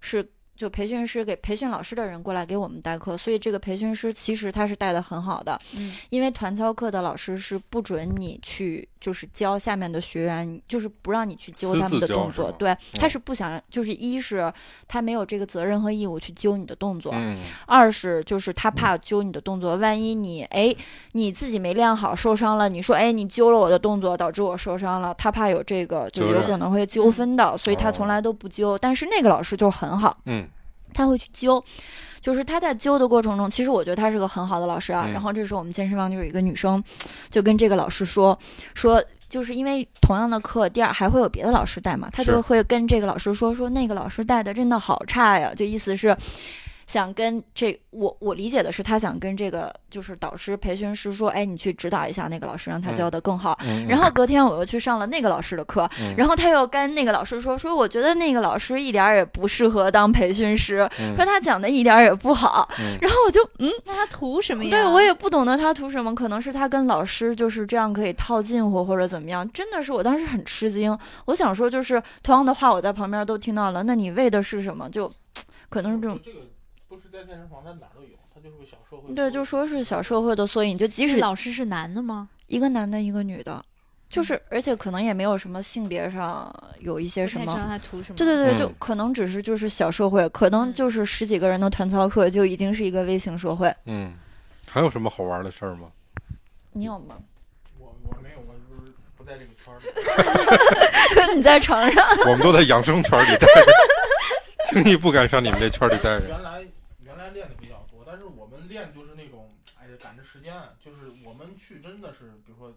[0.00, 0.26] 是。
[0.56, 12.14] 就培训师给培训老师的人过来给我们代课，所以这个培训师其实他是带的很好的，嗯因为团操课的老师是不准你去就是教下面的学员，就是不让你去揪他们的。
[12.14, 14.50] 动作对，他嗯是不想让，就是一是
[14.86, 17.36] 他没有这个责任和义务去揪你的动作，嗯
[17.66, 20.74] 二是就是他怕揪你的动作，万一你哎
[21.12, 28.78] 你自己没练好受伤了，你说哎你揪了我的动作导致我受伤了，他怕有这个就有可能会纠纷的，所以他哦从来都不揪。
[28.78, 30.48] 但是那个老师就很好，嗯
[30.94, 31.62] 他会去揪。
[32.22, 35.04] 就是他在揪的过程中，其实我觉得他是个很好的老师啊。
[35.06, 36.82] 嗯然后这时候我们健身房就有一个女生，
[37.28, 38.38] 就跟这个老师说
[38.72, 46.16] 说，就是因为同样的课，第二还会有别的老师带嘛，他就会跟这个老师说说那个老师带的真的好差呀，就意思是。
[46.86, 53.58] 想跟这我我理解的是，他想跟这个就是导师培训师说，哎，你去指导一下那个老师，让他教的更好。
[53.66, 62.68] 嗯，然后隔天我又去上了那个老师的课，嗯然后他又跟那个老师说说，我觉得那个老师一点儿也不适合当培训师，嗯说他讲的一点儿也不好。
[62.80, 64.70] 嗯 然后我就嗯，那他图什么呀？
[64.70, 70.96] 对我也不懂得他图什么，可能是他跟老师就是这样可以套近乎或者怎么样，真的是我当时很吃惊。
[71.26, 74.88] 我想说，就是同样的话我在旁边都听到了，那你为的是什么？
[74.90, 75.10] 就
[75.68, 76.18] 可能是这种。
[76.24, 76.38] 这个
[76.94, 79.12] 不是在健身房，它哪儿都有，它就是个小社会。
[79.14, 82.28] 对，就说是小社会的缩影，就即使老师是男的吗？
[82.46, 83.64] 一个男的，一个女的，
[84.08, 88.16] 就是而且可能也没有什么性别上有一些什么太知道他图什么？
[88.16, 93.74] 对对对，嗯就可能只是就是小社会，可能嗯就是十几个人的团操课就已经是一个微型社会。
[93.86, 94.12] 嗯，
[94.68, 95.90] 还有什么好玩的事儿吗？
[96.72, 97.16] 你有吗？
[97.78, 101.34] 我我没有，我就是不在这个圈儿里。
[101.34, 102.06] 你在床上？
[102.26, 103.72] 我们都在养生圈里待着，
[104.68, 106.28] 轻易不敢上你们这圈里待着。
[106.28, 112.72] 原来练的比较多，但是我们练就是那种，哎呀，赶着时间，就是我们去真的是，比如说，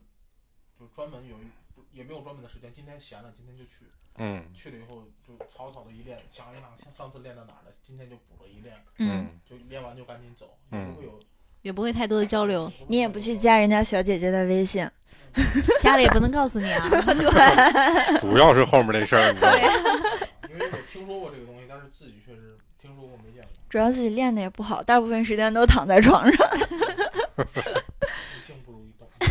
[0.77, 1.47] 就专门有一
[1.93, 3.85] 也没有专门的时间，今天闲了，今天就去，
[4.17, 11.19] 嗯去了以后就草草的一练，想一想像上次练到哪儿了，今天就补了一练，嗯，就练完就赶紧走，嗯也不会有
[11.61, 14.85] 也不会太多的交流，你也不去加人家小姐姐的微信？
[15.79, 16.89] 家里也不能告诉你啊。
[18.19, 19.57] 主要是后面这事儿，你知道吗？
[20.49, 26.45] 因为我听说过这个东西，但是自己确实听说过没见过，主要自己练的也不好，大部分时间都躺在床上。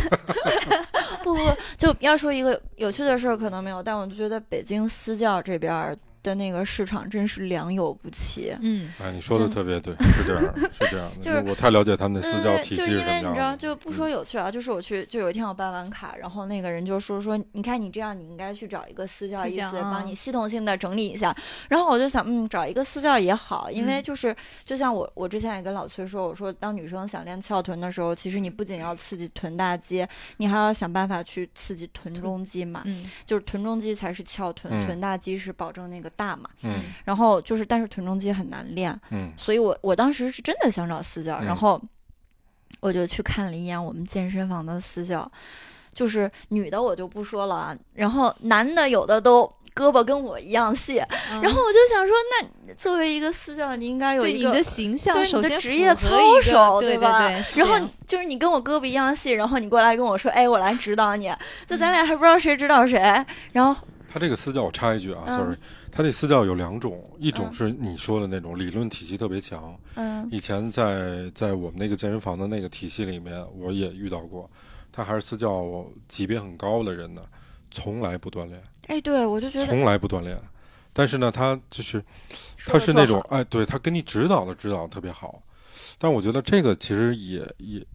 [0.07, 0.09] 一
[0.69, 0.77] 静
[1.23, 1.55] 不如一动。
[1.55, 5.95] 不不，就要说一个有趣的事儿，可能没有，但我就觉得北京私教这边儿
[6.27, 8.53] 的那个市场真是良莠不齐。
[8.59, 11.15] 嗯，哎，你说的特别对，是这样，是这样的。
[11.23, 13.57] 就是我太了解他们的私教体系是什因为你知道，么的。
[13.57, 21.33] 就不说有趣啊，就是我去，就有一天我办完卡，然后那个人就说说，你看你这样，你应该去找一个私教，私意思啊帮你系统性的整理一下。
[21.69, 30.05] 然后我就想，嗯，找一个私教也好，因为嗯就是就像我我之前也跟老崔说，我说当女生想练翘臀的时候，其实你不仅要刺激臀大肌，
[30.37, 36.49] 你还要想办法去刺激臀中肌嘛，嗯就是臀中肌才是翘臀，嗯臀大肌是保证那个大嘛。
[36.63, 36.73] 嗯。
[37.05, 39.31] 然后就是，但是臀中肌很难练，嗯。
[39.37, 41.45] 所以我我当时是真的想找私教，嗯。
[41.45, 41.81] 然后
[42.81, 45.31] 我就去看了一眼我们健身房的私教，
[45.93, 50.99] 就是女的我就不说了啊，然后男的有的都胳膊跟我一样细，
[51.31, 51.41] 嗯。
[51.41, 56.09] 然后我就想说，那作为一个私教，你应该有一个对你的形象，对你的首先职业操
[56.41, 57.29] 守对对吧？
[57.55, 61.27] 然后就是你跟我胳膊一样细，然后你过来跟我说，哎，我来指导你，
[61.65, 62.97] 就嗯咱俩还不知道谁指导谁，
[63.53, 63.81] 然后
[64.17, 65.55] 他这个私教，我插一句啊嗯，sorry，
[65.91, 67.53] 他这私教有两种，一种嗯。
[67.53, 70.27] 是你说的那种理论体系特别强，嗯。
[70.31, 74.49] 以前在在我们那个健身房的那个体系里面，我也遇到过，
[74.91, 77.21] 他还是私教级别很高的人呢，
[77.69, 80.35] 从来不锻炼，哎，对我就觉得从来不锻炼。
[80.93, 82.03] 但是呢，他就是
[82.65, 85.43] 他是那种哎，对他给你指导的指导特别好，
[85.99, 87.85] 但我觉得这个其实也也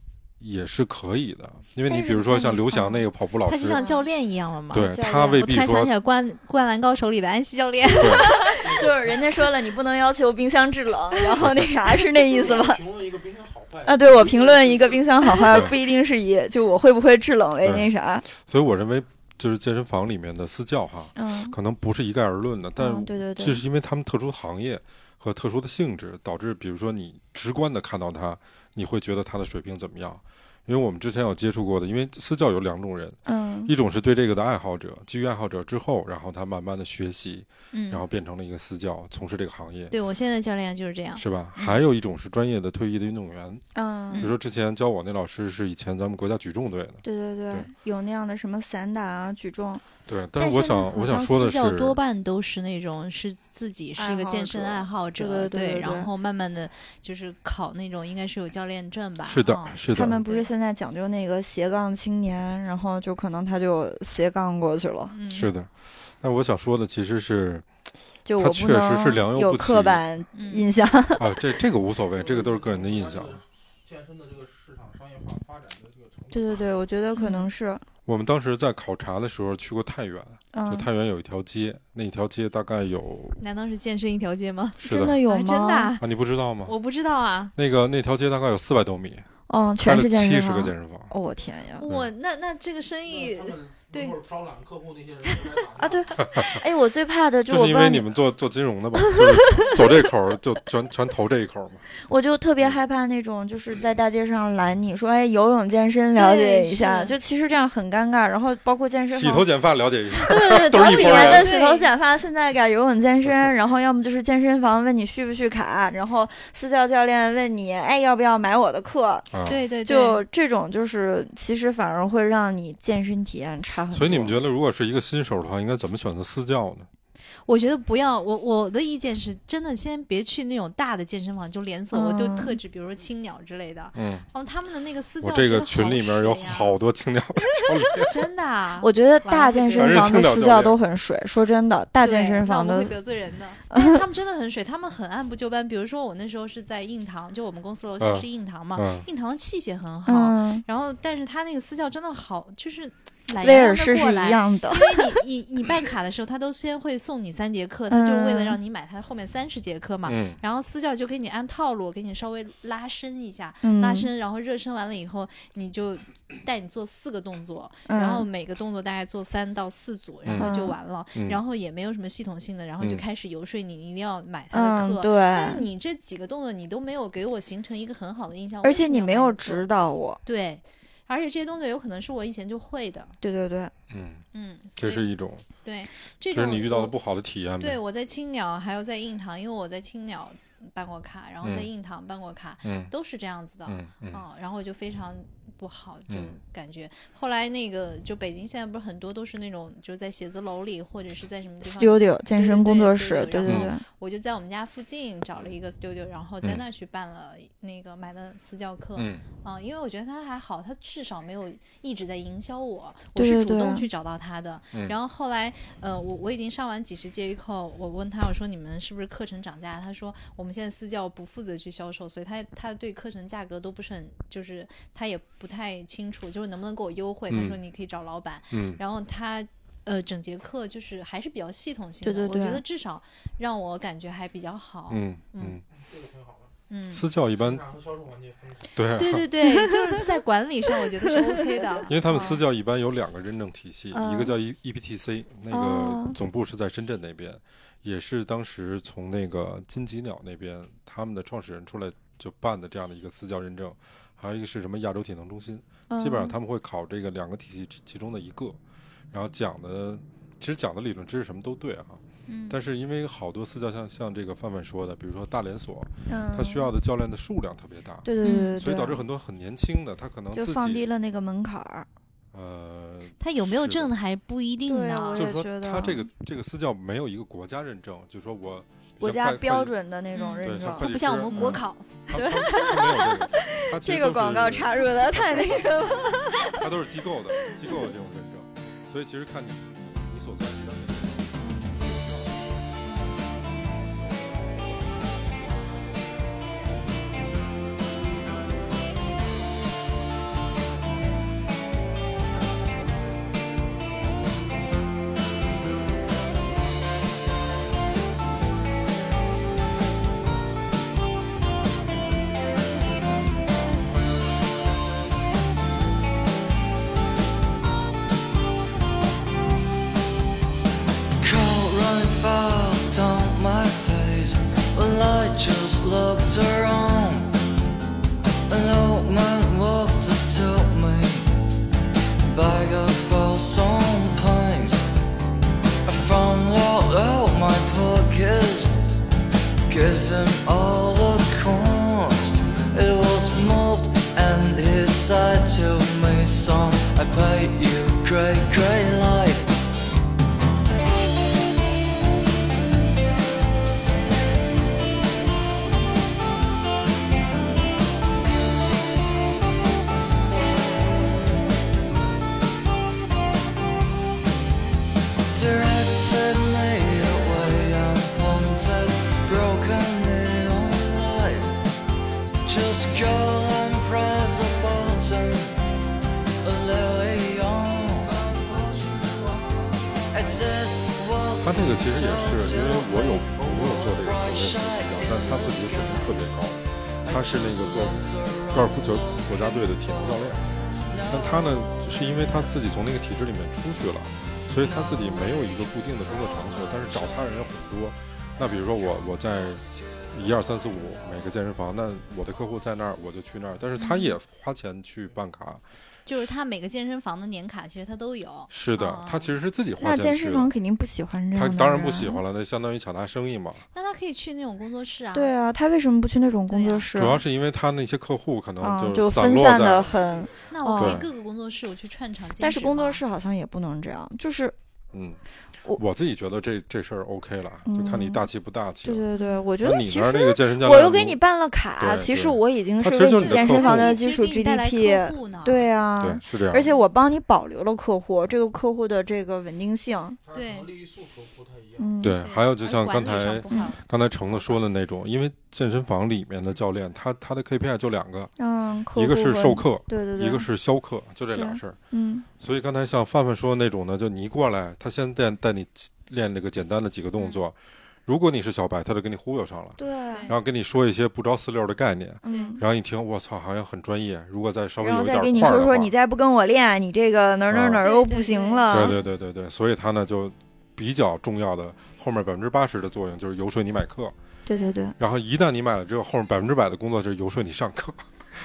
[0.42, 4.74] 也是可以的，因为你比如说像刘翔嗯那个跑步老师他就，像教练一样了嘛。
[4.74, 7.88] 对他未必我突然想说起来灌《灌篮高手》里的安西教练，
[8.82, 12.74] 就是人家说了，你不能要求冰箱制冷，然后那啥是那意思吧？
[12.76, 18.20] 评论一个冰箱好坏啊，对我评论一个冰箱好坏，不一定是以就我会不会制冷为那啥。
[18.46, 19.02] 所以我认为
[19.38, 24.78] 就是健身房里面的私教哈，嗯，可能不是一概而论的，但嗯对对对，这是因为他们特殊的行业
[25.18, 28.36] 和特殊的性质，导致比如说你直观的看到他，
[28.74, 30.18] 你会觉得他的水平怎么样？
[30.66, 33.42] 因为我们之前有接触过的，因为私教有两种人，嗯。
[33.68, 41.16] 一种是对这个的爱好者，基于爱好者之后，然后他慢慢的学习，嗯，然后变成了一个私教，从事这个行业，对我现在的教练就是这样。
[41.16, 41.52] 是吧？
[41.56, 41.64] 嗯。
[41.64, 44.12] 还有一种是专业的退役的运动员，嗯。
[44.12, 50.26] 比嗯如，说之前教我那老师是以前咱们国家举重队的，对对对对，有那样的什么散打啊、举重，对。
[50.32, 56.68] 但是我想我想说的是私教，多半都是那种是自己是一个健身爱好者，对然后慢慢的
[57.00, 59.24] 就是考那种应该是有教练证吧。
[59.24, 65.08] 是的嗯，是的，他们不是对现在讲究那个斜杠青年，然后就可能他就斜杠过去了。
[65.16, 65.64] 嗯是的。
[66.20, 67.58] 但我想说的其实是
[68.22, 70.86] 就我确实是良莠不齐刻板嗯印象。
[70.86, 73.26] 啊，这这个无所谓，这个都是个人的印象。
[73.88, 76.26] 健身的这个市场商业化发展的这个程度。
[76.30, 77.74] 对对对，我觉得可能是，
[78.04, 84.70] 我们当时在考察的时候去过太原，就嗯，太原有一条街，那一条街大概有难道是健身一条街吗？
[84.76, 85.36] 是的真的有吗？
[85.36, 86.66] 啊真的啊、啊，你不知道吗？
[86.68, 87.50] 我不知道啊。
[87.56, 89.18] 那个那条街大概有四百多米，
[89.52, 90.64] 嗯，开了全是健七十个身房。
[90.64, 90.98] 健身房。
[91.10, 91.78] 哦，我天呀！
[91.80, 93.38] 我那那这个生意
[93.92, 95.20] 对或者招揽客户那些人
[95.76, 96.02] 啊，对，
[96.64, 101.72] 哎，我最怕的就就是因为你们做做金融的吧，就是走这口就全全投这一口嘛。
[102.08, 108.26] 我就特别害怕那种就是在大街上拦你说，哎，游泳健身了解一下，就其实这样很尴尬。
[108.26, 119.22] 然后包括健身房洗头剪发了解一下，对对对， 都是早以前一拨人的洗头剪发，现在改游泳健身，然后要么就是健身房问你续不续卡，然后私教教练问你，哎，要不要买我的课？
[119.48, 123.98] 对对，就这种，就是其实反而会让你健身体验差很多。
[123.98, 126.86] 所以你们觉得，如果是一个新手的话，应该怎么选择私教呢？
[127.46, 133.82] 我觉得不要，我我的意见是真的，先别去那种大的健身房，就连锁，我就嗯特指，比如说青鸟之类的。
[133.94, 137.42] 嗯，然后他们的那个私教，我这个群里面有好多青鸟的，
[138.12, 141.20] 真的啊，我觉得大健身房的私教都很水。
[141.26, 143.48] 说真的，大健身房的得罪人的。
[143.98, 145.66] 他们真的很水，他们很按部就班。
[145.66, 150.12] 比如说我那时候是在印堂，就我们公司楼下嗯是印堂嘛，嗯，印堂的器械很好。
[150.12, 152.92] 嗯，然后，但是他那个私教真的好，就是懒
[153.46, 154.30] 威尔士是一。
[154.30, 154.72] 样的。
[154.72, 160.08] 因为你你你办卡的时候，他都先会送你三节课，他就是为了让你买他后面三十节课嘛。
[160.12, 165.96] 嗯然后私教就给你按套路，给你稍微拉伸一下，嗯，拉伸，然后热身完了以后，你就
[166.44, 171.04] 带你做四个动作，嗯，然后每个动作大概做三到四组，然后就完了。
[171.14, 175.12] 嗯，然后也没有什么系统性的，然后就嗯开始游说你一定要买他的嗯，对。
[175.20, 180.18] 但是，你这几个动作你都没有给我形成一个很好的印象，而且你没有指指导我。
[180.24, 180.58] 对，
[181.12, 185.86] 而且这些动作有可能是我以前就会的，对对对，嗯，嗯，这是一种，对
[186.18, 187.58] 这种是你遇到的不好的体验。
[187.60, 190.30] 对，我在青鸟还有在印堂，因为我在青鸟
[190.72, 193.66] 办过卡，然后在嗯印堂办过卡，嗯都是这样子的。
[193.68, 195.14] 嗯嗯嗯，然后我就非常
[195.56, 208.96] 不好，就嗯感觉、后来那个就北京现在不是很多都是那种就在写字楼里或者是在什么地方 studio 健身工作室对对对，我就在我们家附近找了一个 studio，然后在嗯那儿去办了那个买的私教课。
[208.98, 214.60] 嗯啊、因为我觉得他还好，他至少没有一直在营销我，我是主动去找到他的。
[214.74, 219.80] 嗯然后后来，呃，我我已经上完几十节以后，我问他，我说你们是不是课程涨价？
[219.80, 227.30] 他说我们现在私教不负责去销售，所以他他对课程价格都不是很，就是他也不太清楚，就是能不能给我优惠。
[227.30, 229.46] 他嗯说你可以找老板，嗯然后他。
[229.84, 233.02] 呃，整节课就是还是比较系统性的，对对对我觉得至少
[233.40, 234.90] 让我感觉还比较好。
[234.92, 236.48] 嗯嗯嗯，这个挺好的。
[236.68, 238.30] 嗯，私教一般和销售环节。
[238.76, 241.82] 对啊，对对对，就是在管理上，我觉得是 OK 的。
[241.90, 247.36] 因为他们私嗯教一般有两个认证体系，嗯一个叫 E EPTC，那哦个总部是在深圳那边，
[247.82, 253.74] 也是当时从那个金吉鸟那边他们的创始人出来就办的这样的一个私教认证，
[254.22, 255.60] 还有一个是什么亚洲体能中心，
[255.98, 258.54] 基本上嗯他们会考这个两个体系其其中的一个，
[259.10, 259.98] 然后讲的
[260.38, 261.86] 其实讲的理论知识什么都对哈、
[262.28, 271.84] 嗯但是因为好多私教像像这个范范说的，比如说大连锁，嗯，它需要的教练的数量特别大，对对对对，所以导致很多很年轻的他可能就自己放低了那个门槛儿。
[272.32, 275.14] 呃他有没有证的还不一定呢。
[275.18, 278.64] 就是说他这个这个私教没有一个国家认证，就是说我
[279.02, 280.78] 国家标准的那种嗯认证对像。
[280.78, 281.76] 会计不像我们国考，
[282.06, 282.30] 他他他
[283.70, 285.88] 没有这个，广告插入的太那个了。
[286.60, 289.50] 它都是机构的机构的这种认证，所以其实看你
[389.52, 390.28] 队的体能教练。
[391.12, 391.52] 但他呢，
[391.90, 394.00] 是因为他自己从那个体制里面出去了，
[394.48, 397.90] 所以他自己没有一个固定的工作场所，但是找他人很多。
[398.38, 399.42] 那比如说我我在
[400.22, 405.56] 一二三四五每个健身房，那我的客户在那儿，我就去那儿，但是他也花钱去办卡。
[406.04, 408.46] 就是他每个健身房的年卡，其实他都有。
[408.48, 410.12] 是的哦，他其实是自己花那健。
[410.14, 413.52] 身房肯定不喜欢这样的他当然不喜欢了，那相当于抢他生意嘛。
[413.74, 415.12] 那他可以去那种工作室啊。
[415.12, 416.98] 对啊，他为什么不去那种工作室？
[416.98, 424.52] 主要是因为他那些客户可能啊，就就散落在分散的很，那我可以各个工作室我去串场但是工作室好像也不能这样，就是
[424.92, 425.12] 嗯，
[425.64, 428.96] 我我自己觉得这这事儿 OK 了，就看你嗯大气不大气了。
[428.96, 436.54] 对对对，我觉得其你那儿那个实健身教练，我又给你办了卡，其实我已经是就是你健身房的基础给你带来 GDP，呢对啊，对，是这样。
[436.54, 439.98] 而且我帮你保留了客户，这个客户的这个稳定性，
[440.34, 441.76] 对利益诉求不太一样。
[441.78, 443.40] 嗯，对，还有就像刚才
[443.86, 451.74] 刚才橙子说的那种，因为健身房里面的教练，他他的 KPI 就两个，嗯，一个是授，课，对对对，一个是销课，就这俩事儿。
[451.90, 455.64] 嗯所以刚才像范范说的那种呢，就你一过来，他先带带你
[456.08, 457.54] 练那个简单的几个动作，
[458.06, 462.56] 如果你是小白，他就给你忽悠上了，对，然后跟你说一些不着四六的概念，嗯。
[462.58, 464.20] 然后一听，我操，好像很专业。
[464.30, 468.86] 如果再稍微然后有一点再跟你说说，块儿的话你再不跟我练，你这个哪儿哪儿啊哪儿又不行了。
[468.88, 470.32] 对对对对对，所以他呢就
[470.74, 474.10] 比较重要的后面百分之八十的作用就是游说你买课，
[474.44, 477.92] 对对对，然后一旦你买了之后，后面百分之百的工作就是游说你上课。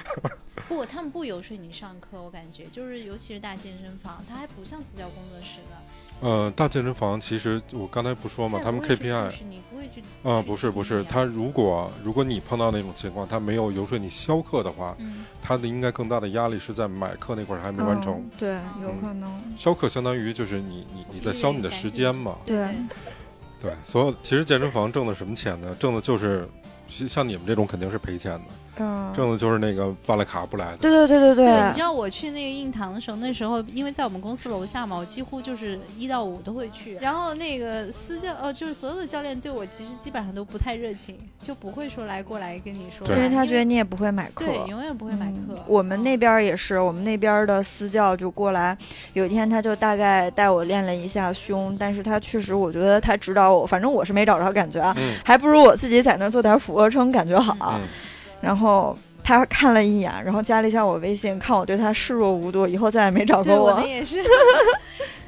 [0.68, 5.76] 不，他们不游说你上课，我感觉就是，尤其是大健身房，它还不像私教工作室的。
[6.20, 18.14] 呃，大健身房其实我刚才不说嘛，他们 KPI 是你不会去啊、去不是不是，他如果如果你碰到那种情况，他没有游说你销课的话，嗯，他的应该更大的压力是在买课那块儿还没完成。
[18.14, 19.56] 嗯对，有嗯可能。
[19.56, 22.74] 销课相当于就是你你你在消你的时间嘛，对对
[23.60, 25.74] 对，所有其实健身房挣的什么钱呢？
[25.80, 26.48] 挣的就是
[26.88, 28.44] 像像你们这种肯定是赔钱的，
[28.80, 30.76] 嗯，挣的就是那个办了卡不来的。
[30.78, 36.96] 对对对对对，你知道我去那个印堂的时候，那时候因为在我们公司楼下嘛，我几乎就是一到五都会去。
[36.96, 44.44] 然后那个私教，呃，就是所有的教练对我其实基本上都不太热情，就不会说来过来跟你说，因为他觉得你也不会买课。
[44.44, 45.32] 对，永远不会买课。
[45.50, 48.76] 嗯我们那边也是，我们那边的私教就过来，
[49.12, 57.56] 有一天他就大概带我练了一下胸，但是他确实，我觉得他指导我，反正我是没找着感觉啊，嗯还不如我自己在那儿做点俯卧撑感觉好。
[57.60, 57.80] 嗯，
[58.40, 63.74] 然后他看了一眼，然后加了一下我微信，看我对他视若无睹，以后再也没找过我。
[63.74, 64.22] 我的也是。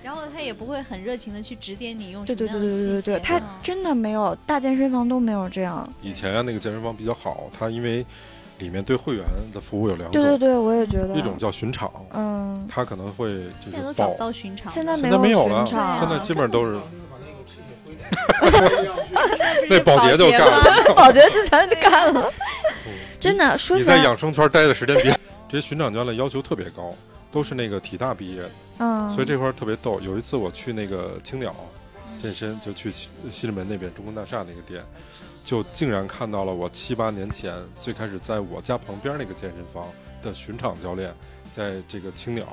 [0.03, 2.87] 然后他也不会很热情的去指点你用什对对对么样的器械。
[2.87, 5.87] 对对对，他嗯真的没有大健身房都没有这样。
[6.01, 8.05] 以前啊那个健身房比较好，他因为
[8.59, 11.15] 里面对会员的服务有两种，对对对，我也觉得。
[11.15, 13.29] 一种叫巡场，嗯，他可能会
[13.61, 16.75] 就是报现在都找不，到巡场，现现在没有了，场，现在基本上都是
[17.10, 17.10] 把
[17.99, 20.95] 那个器械挥上去那保洁就干了。
[20.95, 22.33] 保洁就全干了。
[23.21, 25.13] 真的说你在，养生圈待的时间比
[25.49, 26.95] 这些巡场教练要求特别高，
[27.31, 30.01] 都是那个体大毕业的，嗯，所以这块特别逗。
[30.01, 31.55] 有一次我去那个青鸟
[32.09, 34.83] 嗯健身，就去西西直门那边中国大厦那个店，
[35.45, 39.85] 就竟然看到了我七八年前最开始在我家旁边那个健身房
[40.23, 41.15] 的巡场教练，
[41.55, 42.47] 在这个青鸟，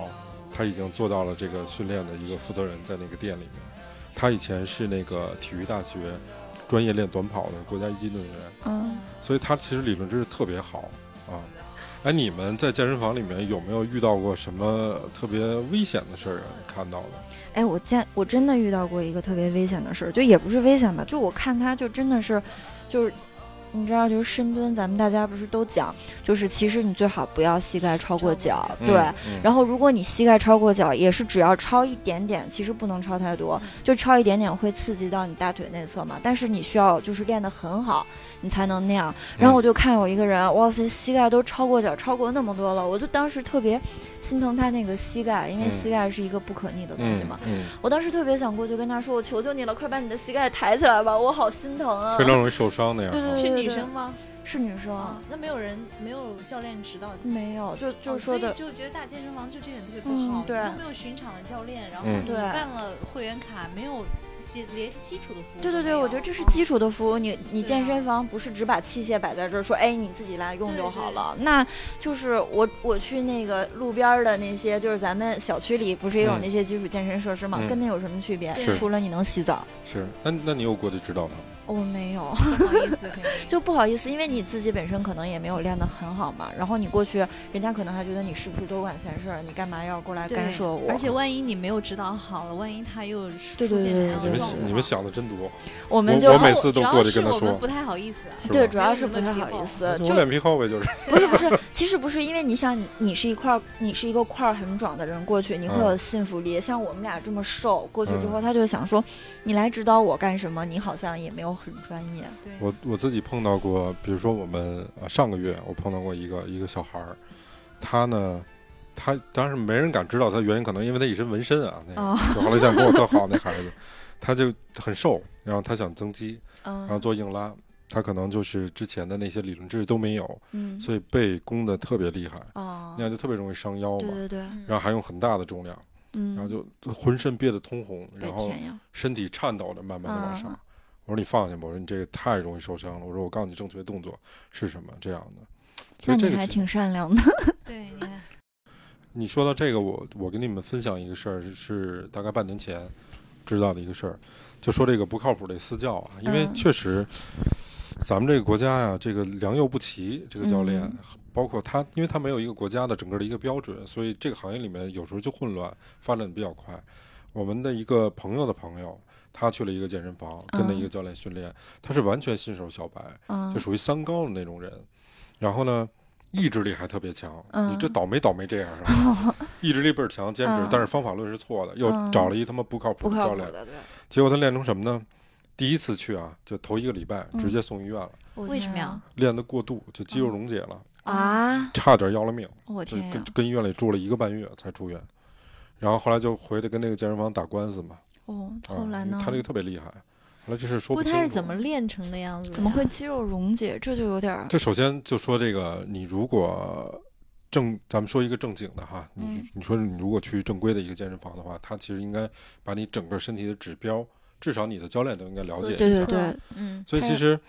[0.54, 3.67] 他已经做到了这个训练的一个负责人，在那个店里面。
[4.20, 6.00] 他以前是那个体育大学
[6.68, 8.32] 专业练短跑的国家一级运动员。
[8.66, 10.90] 嗯，所以他其实理论知识特别好
[11.30, 11.38] 啊。
[12.02, 15.40] 哎，你们在健身房里面有没有遇到过什么特别
[15.72, 16.46] 危险的事儿啊？
[16.58, 17.10] 你看到的？
[17.54, 22.42] 哎，我见我真的遇到过一个特别危险的事儿，就也不是危险吧，就我看他就真的是，
[22.90, 23.14] 就是。
[23.72, 25.94] 你知道，就是深蹲，咱们大家不是都讲，
[26.24, 28.96] 就是其实你最好不要膝盖超过脚，对。
[28.98, 36.20] 嗯然后，如果你膝盖超过脚，也是只要超一点点，其实不能超太多，就超一点点会刺激到你大腿内侧嘛。
[36.24, 38.06] 但是你需要就是练得很好，
[38.42, 39.14] 你才能那样。
[39.38, 43.80] 然后我就看有一个人，哇塞，膝盖都超过脚，超过那么多了，我就当时特别
[44.22, 47.40] 心疼他那个膝盖，因为嗯膝盖是一个不可逆的东西嘛。
[47.46, 52.26] 嗯，我当时特别想过去跟他说，我求求你了，快把你的膝盖抬起来吧，我好心疼啊非。
[52.26, 53.22] 常容易受伤那样对。
[53.22, 54.14] 对对是女生吗？
[54.44, 57.30] 是女生，啊，那没有人没有教练指导你。
[57.30, 64.06] 没有，就就哦是说的所以，就觉得大健身房就这点特别不嗯好，对都没有巡场的教练，然后嗯你办了会员卡，没有
[64.48, 67.18] 基连基础的服务对对对，我觉得这是嗯基础的服务。
[67.20, 71.36] 你你健身房不是只把器械摆在这儿，说哎你自己来用就好对了。
[71.42, 71.68] 那
[72.00, 77.60] 就是我我去那个路边的那些，就是咱们小区里不是也有嗯那些基础健身设施吗？
[77.62, 78.56] 嗯跟那有什么区别？
[78.80, 79.68] 除了你能洗澡。
[79.84, 81.42] 是，那那你有过去指导他吗？
[81.68, 82.22] 我没有，
[82.58, 83.12] 不好意思，
[83.48, 87.20] 就不好意思，因为你自己本身可能也没有练得很好嘛，然后你过去，
[87.52, 90.90] 人家可能还觉得你是不是多管闲事儿，你干嘛要过来干涉我？
[90.90, 95.52] 而且万一你没有指导好了，万一他又对对出现对对对什么样的状况你们你们想的真多，
[95.90, 98.20] 我们就我每次都主要过去跟他说是我们不太好意思。
[98.44, 100.90] 是对，主要是不太好意思，就脸皮厚呗，就是。
[101.10, 106.62] 不是不是，其实不是，因为你想你你是一块儿，你是一个块儿很壮的人过去，你会有嗯信服力。
[106.62, 109.04] 像我们俩这么瘦过去之后，嗯他就想说，
[109.44, 110.64] 你来指导我干什么？
[110.66, 112.24] 你好像也没有很专业。
[112.44, 117.18] 对，我我自己碰到过，比如说我们啊上个月我碰到过一个一个小孩儿，
[117.82, 118.46] 他呢，
[118.96, 123.72] 他当时没人敢知道他原因，可能因为他一身纹身啊，那个、哦就后来想跟我特好那孩子，
[124.20, 127.54] 他就很瘦，然后他想增肌，然后嗯做硬拉，
[127.90, 135.78] 他可能就是之前的那些理论知识都没有，嗯所以背弓的特别厉害，哦那样就特别容易伤腰嘛，对对对，然后还用很大的重量，
[136.14, 138.52] 嗯，然后就浑身憋得通红，哎然后，
[138.92, 140.50] 身体颤抖着慢慢的往上。
[140.50, 140.60] 啊
[141.08, 143.06] 我说你放下吧，我说你这个太容易受伤了。
[143.06, 144.20] 我说我告诉你正确动作
[144.52, 145.42] 是什么这样的。
[146.06, 147.22] 那你还挺善良的。
[147.66, 148.22] 对，你看，
[149.14, 152.88] 你说到这个，我我跟你们分享一个事儿，是是大概半年前
[153.46, 154.20] 知道的一个事儿，
[154.62, 157.04] 就说这个不靠谱的私教啊，因为嗯确实
[158.06, 160.82] 咱们这个国家呀，这个良莠不齐，这个教练。
[160.82, 160.98] 嗯
[161.38, 166.74] 包括他，因为他没有一个国家的整个的一个标准，所以这个行业里面有时候就混乱，发展的比较快。
[167.32, 169.00] 我们的一个朋友的朋友，
[169.32, 174.72] 他去了一个健身房，跟了一个教练训练，他是完全新手小白，嗯就属于三高的那种人。
[175.40, 175.88] 然后呢，
[176.32, 177.44] 意志力还特别强。
[177.52, 179.36] 嗯你这倒霉倒霉这样是吧？
[179.62, 183.48] 意志力倍儿强，坚持嗯，但是方法论是错的，又嗯找了一他妈不靠谱的教练。
[184.10, 185.02] 结果他练成什么呢？
[185.56, 189.00] 第一次去啊，就头一个礼拜嗯直接送医院了，为什么呀？
[189.16, 191.72] 练的过度，就肌肉溶解了，啊！
[191.74, 192.48] 差点要了命。
[192.68, 193.24] 我就跟天呀！
[193.34, 195.02] 跟医院里住了一个半月才出院，
[195.80, 197.98] 然后后来就回来跟那个健身房打官司嘛。
[198.28, 199.20] 哦，啊后来呢？
[199.22, 199.86] 他这个特别厉害，
[200.46, 201.04] 后来这事说不。
[201.04, 202.52] 他是怎么练成的样子？
[202.52, 202.86] 怎么会？
[202.86, 203.78] 肌肉溶解？
[203.80, 207.02] 这就有点儿这首先就说这个，你如果
[207.50, 212.30] 正，咱们说一个正经的哈，你嗯你说你如果去正规的一个健身房的话，他其实应该
[212.64, 214.06] 把你整个身体的指标，
[214.40, 215.78] 至少你的教练都应该了解一下。
[215.78, 217.40] 对对对，嗯，所以其实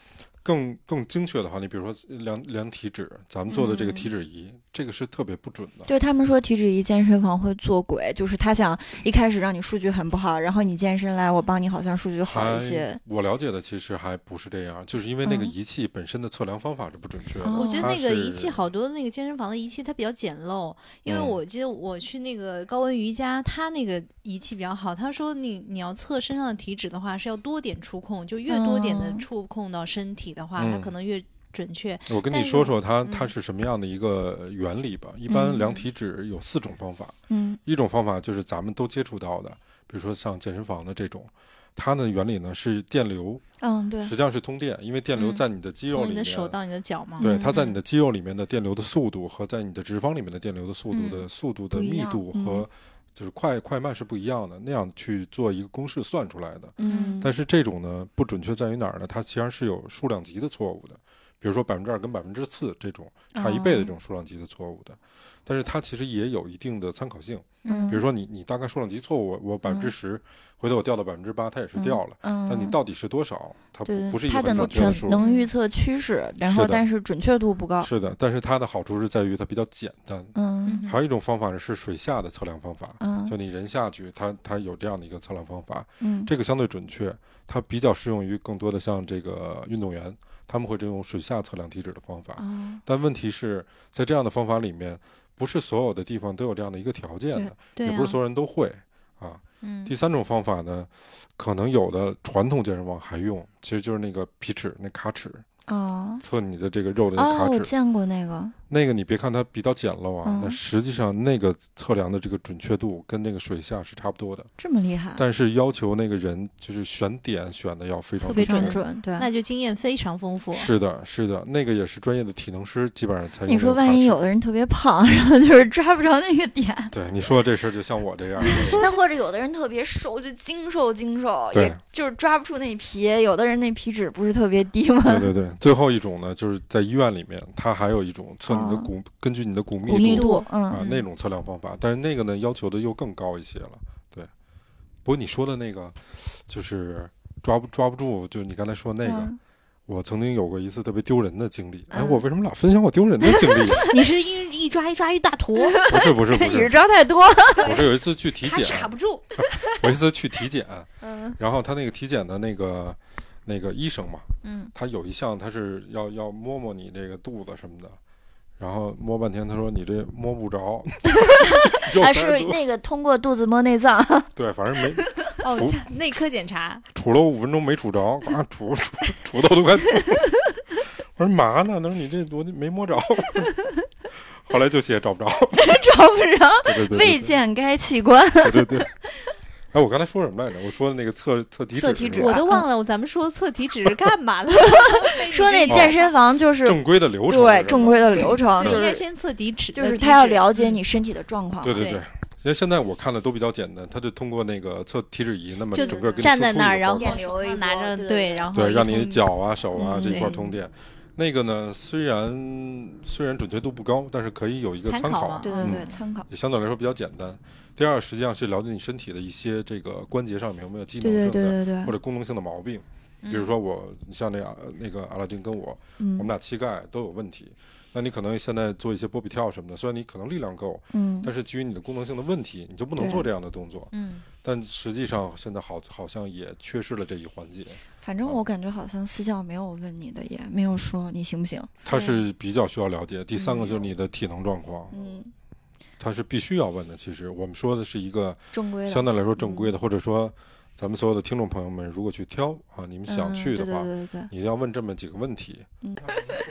[0.48, 5.84] 更更精确的话，你比如说量量体脂，咱们做的这个嗯体脂仪，这个是特别不准的。
[5.84, 8.74] 对他们说体脂仪健身房会做鬼，就是他想
[9.04, 12.98] 一开始让你数据很不好，然后你健身来，我帮你好像数据好一些。
[13.04, 17.44] 我了解的其实还不是这样，就是因为那个嗯仪器本身的测量方法是不准确的。
[17.44, 24.94] 哦我觉得那个仪器好多那个健身房的仪器它比较简陋，因为嗯我记得我去那个高温瑜伽，它那个仪器比较好。
[24.94, 31.22] 他说你你要测身上的体脂的话，是要多点触控，就越多点的哦触控到身体的话，它嗯可能越
[31.52, 31.98] 准确。
[32.10, 35.10] 我跟你说说它嗯它是什么样的一个原理吧。
[35.18, 39.50] 一般嗯量体脂有四种方法，嗯一种方法就是咱们都接触到的，
[39.86, 41.24] 比如说像健身房的这种，
[41.74, 46.10] 它的原理呢是电流，嗯，对实，际上是通电，因为电流嗯在你的肌肉里面。
[46.10, 47.18] 嗯你的手到你的脚嘛。
[47.20, 52.70] 对，嗯它在你的肌肉里面的电流的速度和在你的脂肪里面的电流的速度的嗯速度的密度嗯和
[53.18, 56.72] 就是快快慢是不一样的，那样去做一个公式算出来的。
[56.76, 59.08] 嗯，但是这种呢不准确在于哪儿呢？
[59.08, 60.94] 它其实是有数量级的错误的，
[61.40, 64.96] 比如说百分之二跟百分之四这种差一倍的这种数量级的错误的，
[65.48, 67.40] 但是它其实也有一定的参考性。
[67.64, 70.20] 嗯，比如说你你大概数量级错误，我我百分之十，
[70.58, 72.16] 回头我掉到百分之八，它也是掉了。
[72.20, 73.54] 嗯，但你到底是多少？
[73.72, 75.08] 它不不是一个能准确的数。
[75.08, 77.82] 能预测趋势，然后但是准确度不高。
[77.82, 80.24] 是的，但是它的好处是在于它比较简单。
[80.34, 87.14] 嗯还有一种方法是水下的测量方法，嗯就你人下去，它它有这样的一个测量方法，嗯，这个相对准确，
[87.46, 92.34] 它比较适用于更多的像这个运动员，他们会这种水下测量体脂的方法。
[92.38, 94.98] 哦但问题是在这样的方法里面，
[95.38, 98.66] 不是所有的地方都有这样的一个条件的，对啊也不是所有人都会
[99.18, 99.40] 啊。
[99.60, 100.86] 嗯第三种方法呢，
[101.36, 105.32] 可能有的传统健身房还用，其实就是那个皮尺，那卡尺，
[105.66, 107.54] 哦测你的这个肉的卡尺。
[107.54, 108.48] 我见过那个。
[108.68, 119.18] 那个你别看它比较简陋啊，嗯那实际上那个测量的这个准确度跟那个水下是差不多的，这么厉害，但是要求那个人就是选点选的要非常特别准对。
[119.18, 120.52] 那就经验非常丰富。
[120.52, 128.42] 是的，是的，那个也是专业的体能师基本上才用你说万一有的人特别胖， 然后就是抓不着那个点，对你说这事儿就像我这样，
[128.82, 133.08] 那或者有的人特别瘦，就精瘦精瘦，对也就是抓不住那皮。
[133.22, 135.02] 有的人那皮脂不是特别低吗？
[135.04, 135.48] 对对对。
[135.60, 143.70] 最后一种呢，就是在医院里面，它还有一种测你的哦骨，根据你的骨骨密度密度，啊嗯，那种测量方法，但是那个呢要求的又更高一些了。
[144.14, 144.24] 对，
[145.02, 145.92] 不过你说的那个
[146.46, 147.08] 就是
[147.42, 149.38] 抓不抓不住，就是你刚才说那个，嗯
[149.86, 151.82] 我曾经有过一次特别丢人的经历。
[151.88, 153.66] 哎，嗯我为什么老分享我丢人的经历？
[153.98, 155.56] 你是一一抓一抓一大坨，
[155.90, 157.22] 不是不是不 是你是抓，太多。
[157.66, 159.18] 我是有一次去体检，卡卡不住。
[159.82, 160.66] 我一次去体检，
[161.00, 162.94] 嗯然后他那个体检的那个
[163.46, 167.90] 那个医生嘛，嗯，他有一项他是要要摸摸你这个肚子什么的，
[168.58, 170.82] 然后摸半天，他说你这摸不着，
[171.94, 174.04] 肉啊，是那个通过肚子摸内脏，
[174.34, 174.92] 对，反正没
[175.44, 178.00] 哦除，内科检查，杵了五分钟没杵着，
[178.34, 178.82] 啊，杵杵
[179.30, 180.02] 杵到都快吐了。
[181.18, 181.80] 我说嘛呢？
[181.80, 182.98] 他说你这我没摸着，
[184.50, 185.30] 后来就写找不着。
[185.30, 188.28] 找不着，对对对对未见该器官。
[188.30, 188.86] 对对对。
[189.72, 190.56] 哎，我刚才说什么来着？
[190.64, 194.50] 我说的那个测测体脂测体脂我都忘了， 咱们说测体脂是干嘛的？
[195.30, 201.62] 说那健身房就是正规的流程，对正规的流程，对，就是应该先测体脂，就是呃他要了解嗯你身体的状况。
[201.62, 202.00] 对对对对。
[202.44, 206.98] 因为现在我看的都比较简单，他就通过那个测体脂仪，那么就整个给你站在那儿，然后
[207.56, 210.70] 拿着对，然后对，让你通脚啊、手啊嗯这一块儿通电。
[211.18, 216.24] 那个呢，虽然虽然准确度不高，但是可以有一个参考参考嘛，嗯对对对，参考。
[216.30, 217.36] 也相对来说比较简单。
[217.74, 222.80] 第二，实际上是了解你身体的一些这个关节上面有没有机能对性的对对对对，或者功能性的毛病。
[223.22, 227.50] 比如说我，你像那个那个阿拉丁跟我，我们嗯俩膝盖都有问题。
[227.92, 233.88] 那你可能现在做一些波比跳什么的，虽然你可能力量够，嗯，但是基于你的功能性的问题，你就不能做这样的动作。
[233.92, 237.66] 嗯，但实际上现在好好像也缺失了这一环节。
[238.00, 241.62] 反正我感觉好像私教没有问你的，也没有说你行不行。
[241.84, 243.24] 他是比较需要了解。
[243.24, 245.24] 第三个就是你的体能状况，嗯，
[245.98, 246.96] 他是必须要问的。
[246.96, 248.90] 其实我们说的是一个正规的。
[248.90, 250.32] 相对来说正规的，或者说
[250.78, 255.64] 咱们所有的听众朋友们，如果去挑啊，你们想嗯去的话，对对对对对，你一定要问这么几个问题。
[255.80, 255.96] 嗯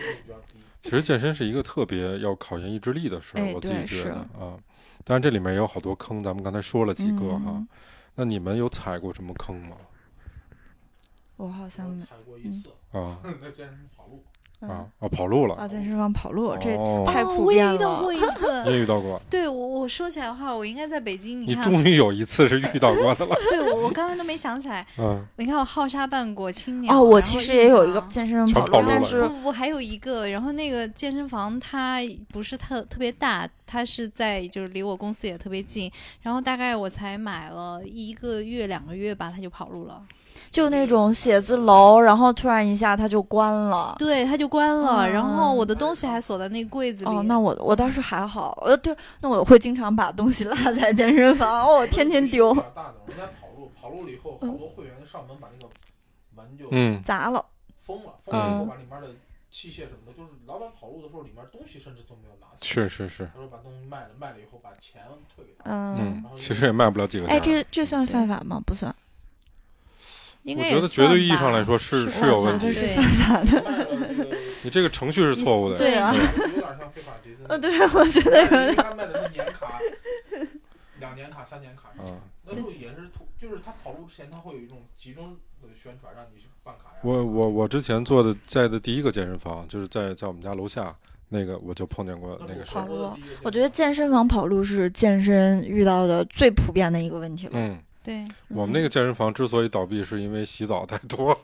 [0.84, 4.60] 其实健身是一个特别要考验意志力的事儿，哎我自己觉得啊。
[5.06, 7.44] 当然这里面也有好多坑，咱们刚才说了几个哈。
[7.46, 7.68] 嗯
[8.20, 9.78] 那你们有踩过什么坑吗？
[11.38, 15.08] 我好像没踩过一次，啊 在健身跑路，嗯啊啊！
[15.08, 18.64] 跑路了啊，，健身房跑路，这哦太哦，我普遍也遇到了过一次。
[18.66, 19.22] 也遇到过。
[19.30, 21.46] 对我我说起来的话，我应该在北京。
[21.46, 23.36] 看，你终于有一次是遇到过的了。
[23.50, 24.86] 对我我刚才都没想起来。
[24.98, 32.00] 嗯，你看我浩沙办过青年，哦，我其实也有一个健身房，但跑路了是不不不，还有一个，然后那个健身房它
[32.30, 35.92] 不是特特别大，它是在就是离我公司也特别近，
[36.22, 40.02] 然后大概我才买了一个月两个月吧，它就跑路了，
[40.50, 43.96] 就那种写字楼，然后突然一下它就关了。
[44.00, 47.12] 对，它就关了，然后嗯我的东西还锁在那柜子里。
[47.12, 55.72] 哦，那我我倒是还好，呃，对，那我会经常把东西落在健身房，哦，我天天丢大的，人家跑路，跑路了以后，好多会员上门把那个
[56.36, 57.44] 门就嗯，砸了。
[57.82, 59.08] 封了，封了以后嗯把里面的
[59.50, 62.68] 器械什么的，就是老板跑路的时候，里面东西甚至都没有拿起。
[62.68, 65.02] 是是是，他说把东西卖了，卖了以后把钱
[65.34, 65.64] 退给他。
[65.72, 67.54] 嗯，嗯，其实也卖不了几个哎，钱。
[67.54, 68.62] 这这算犯法吗？
[68.66, 68.94] 不算，
[70.48, 74.28] 应该我觉得绝对意义上来说是是有问题是犯法的。
[74.64, 75.78] 你这个程序是错误的。
[75.78, 77.44] 对啊有点像非法集资。
[77.50, 78.76] 呃，对，我觉得有点。
[78.78, 79.78] 他卖的是年卡，
[81.02, 81.90] 两年卡、三年卡。
[82.02, 87.00] 啊，那时候也是图，就是他跑路之前，他会有一种集中的宣传，让你去办卡呀。
[87.02, 90.96] 我我我之前做的在的第一个健身房，就是在在我们家楼下
[91.28, 92.82] 那个，我就碰见过那个事儿。
[92.82, 93.12] 跑路
[93.44, 97.54] 我觉得健身房跑路是健身遇到的最普遍的一个问题了。
[97.56, 97.78] 嗯，
[98.08, 101.38] 对，我们那个健身房之所以倒闭，是因为洗澡太多，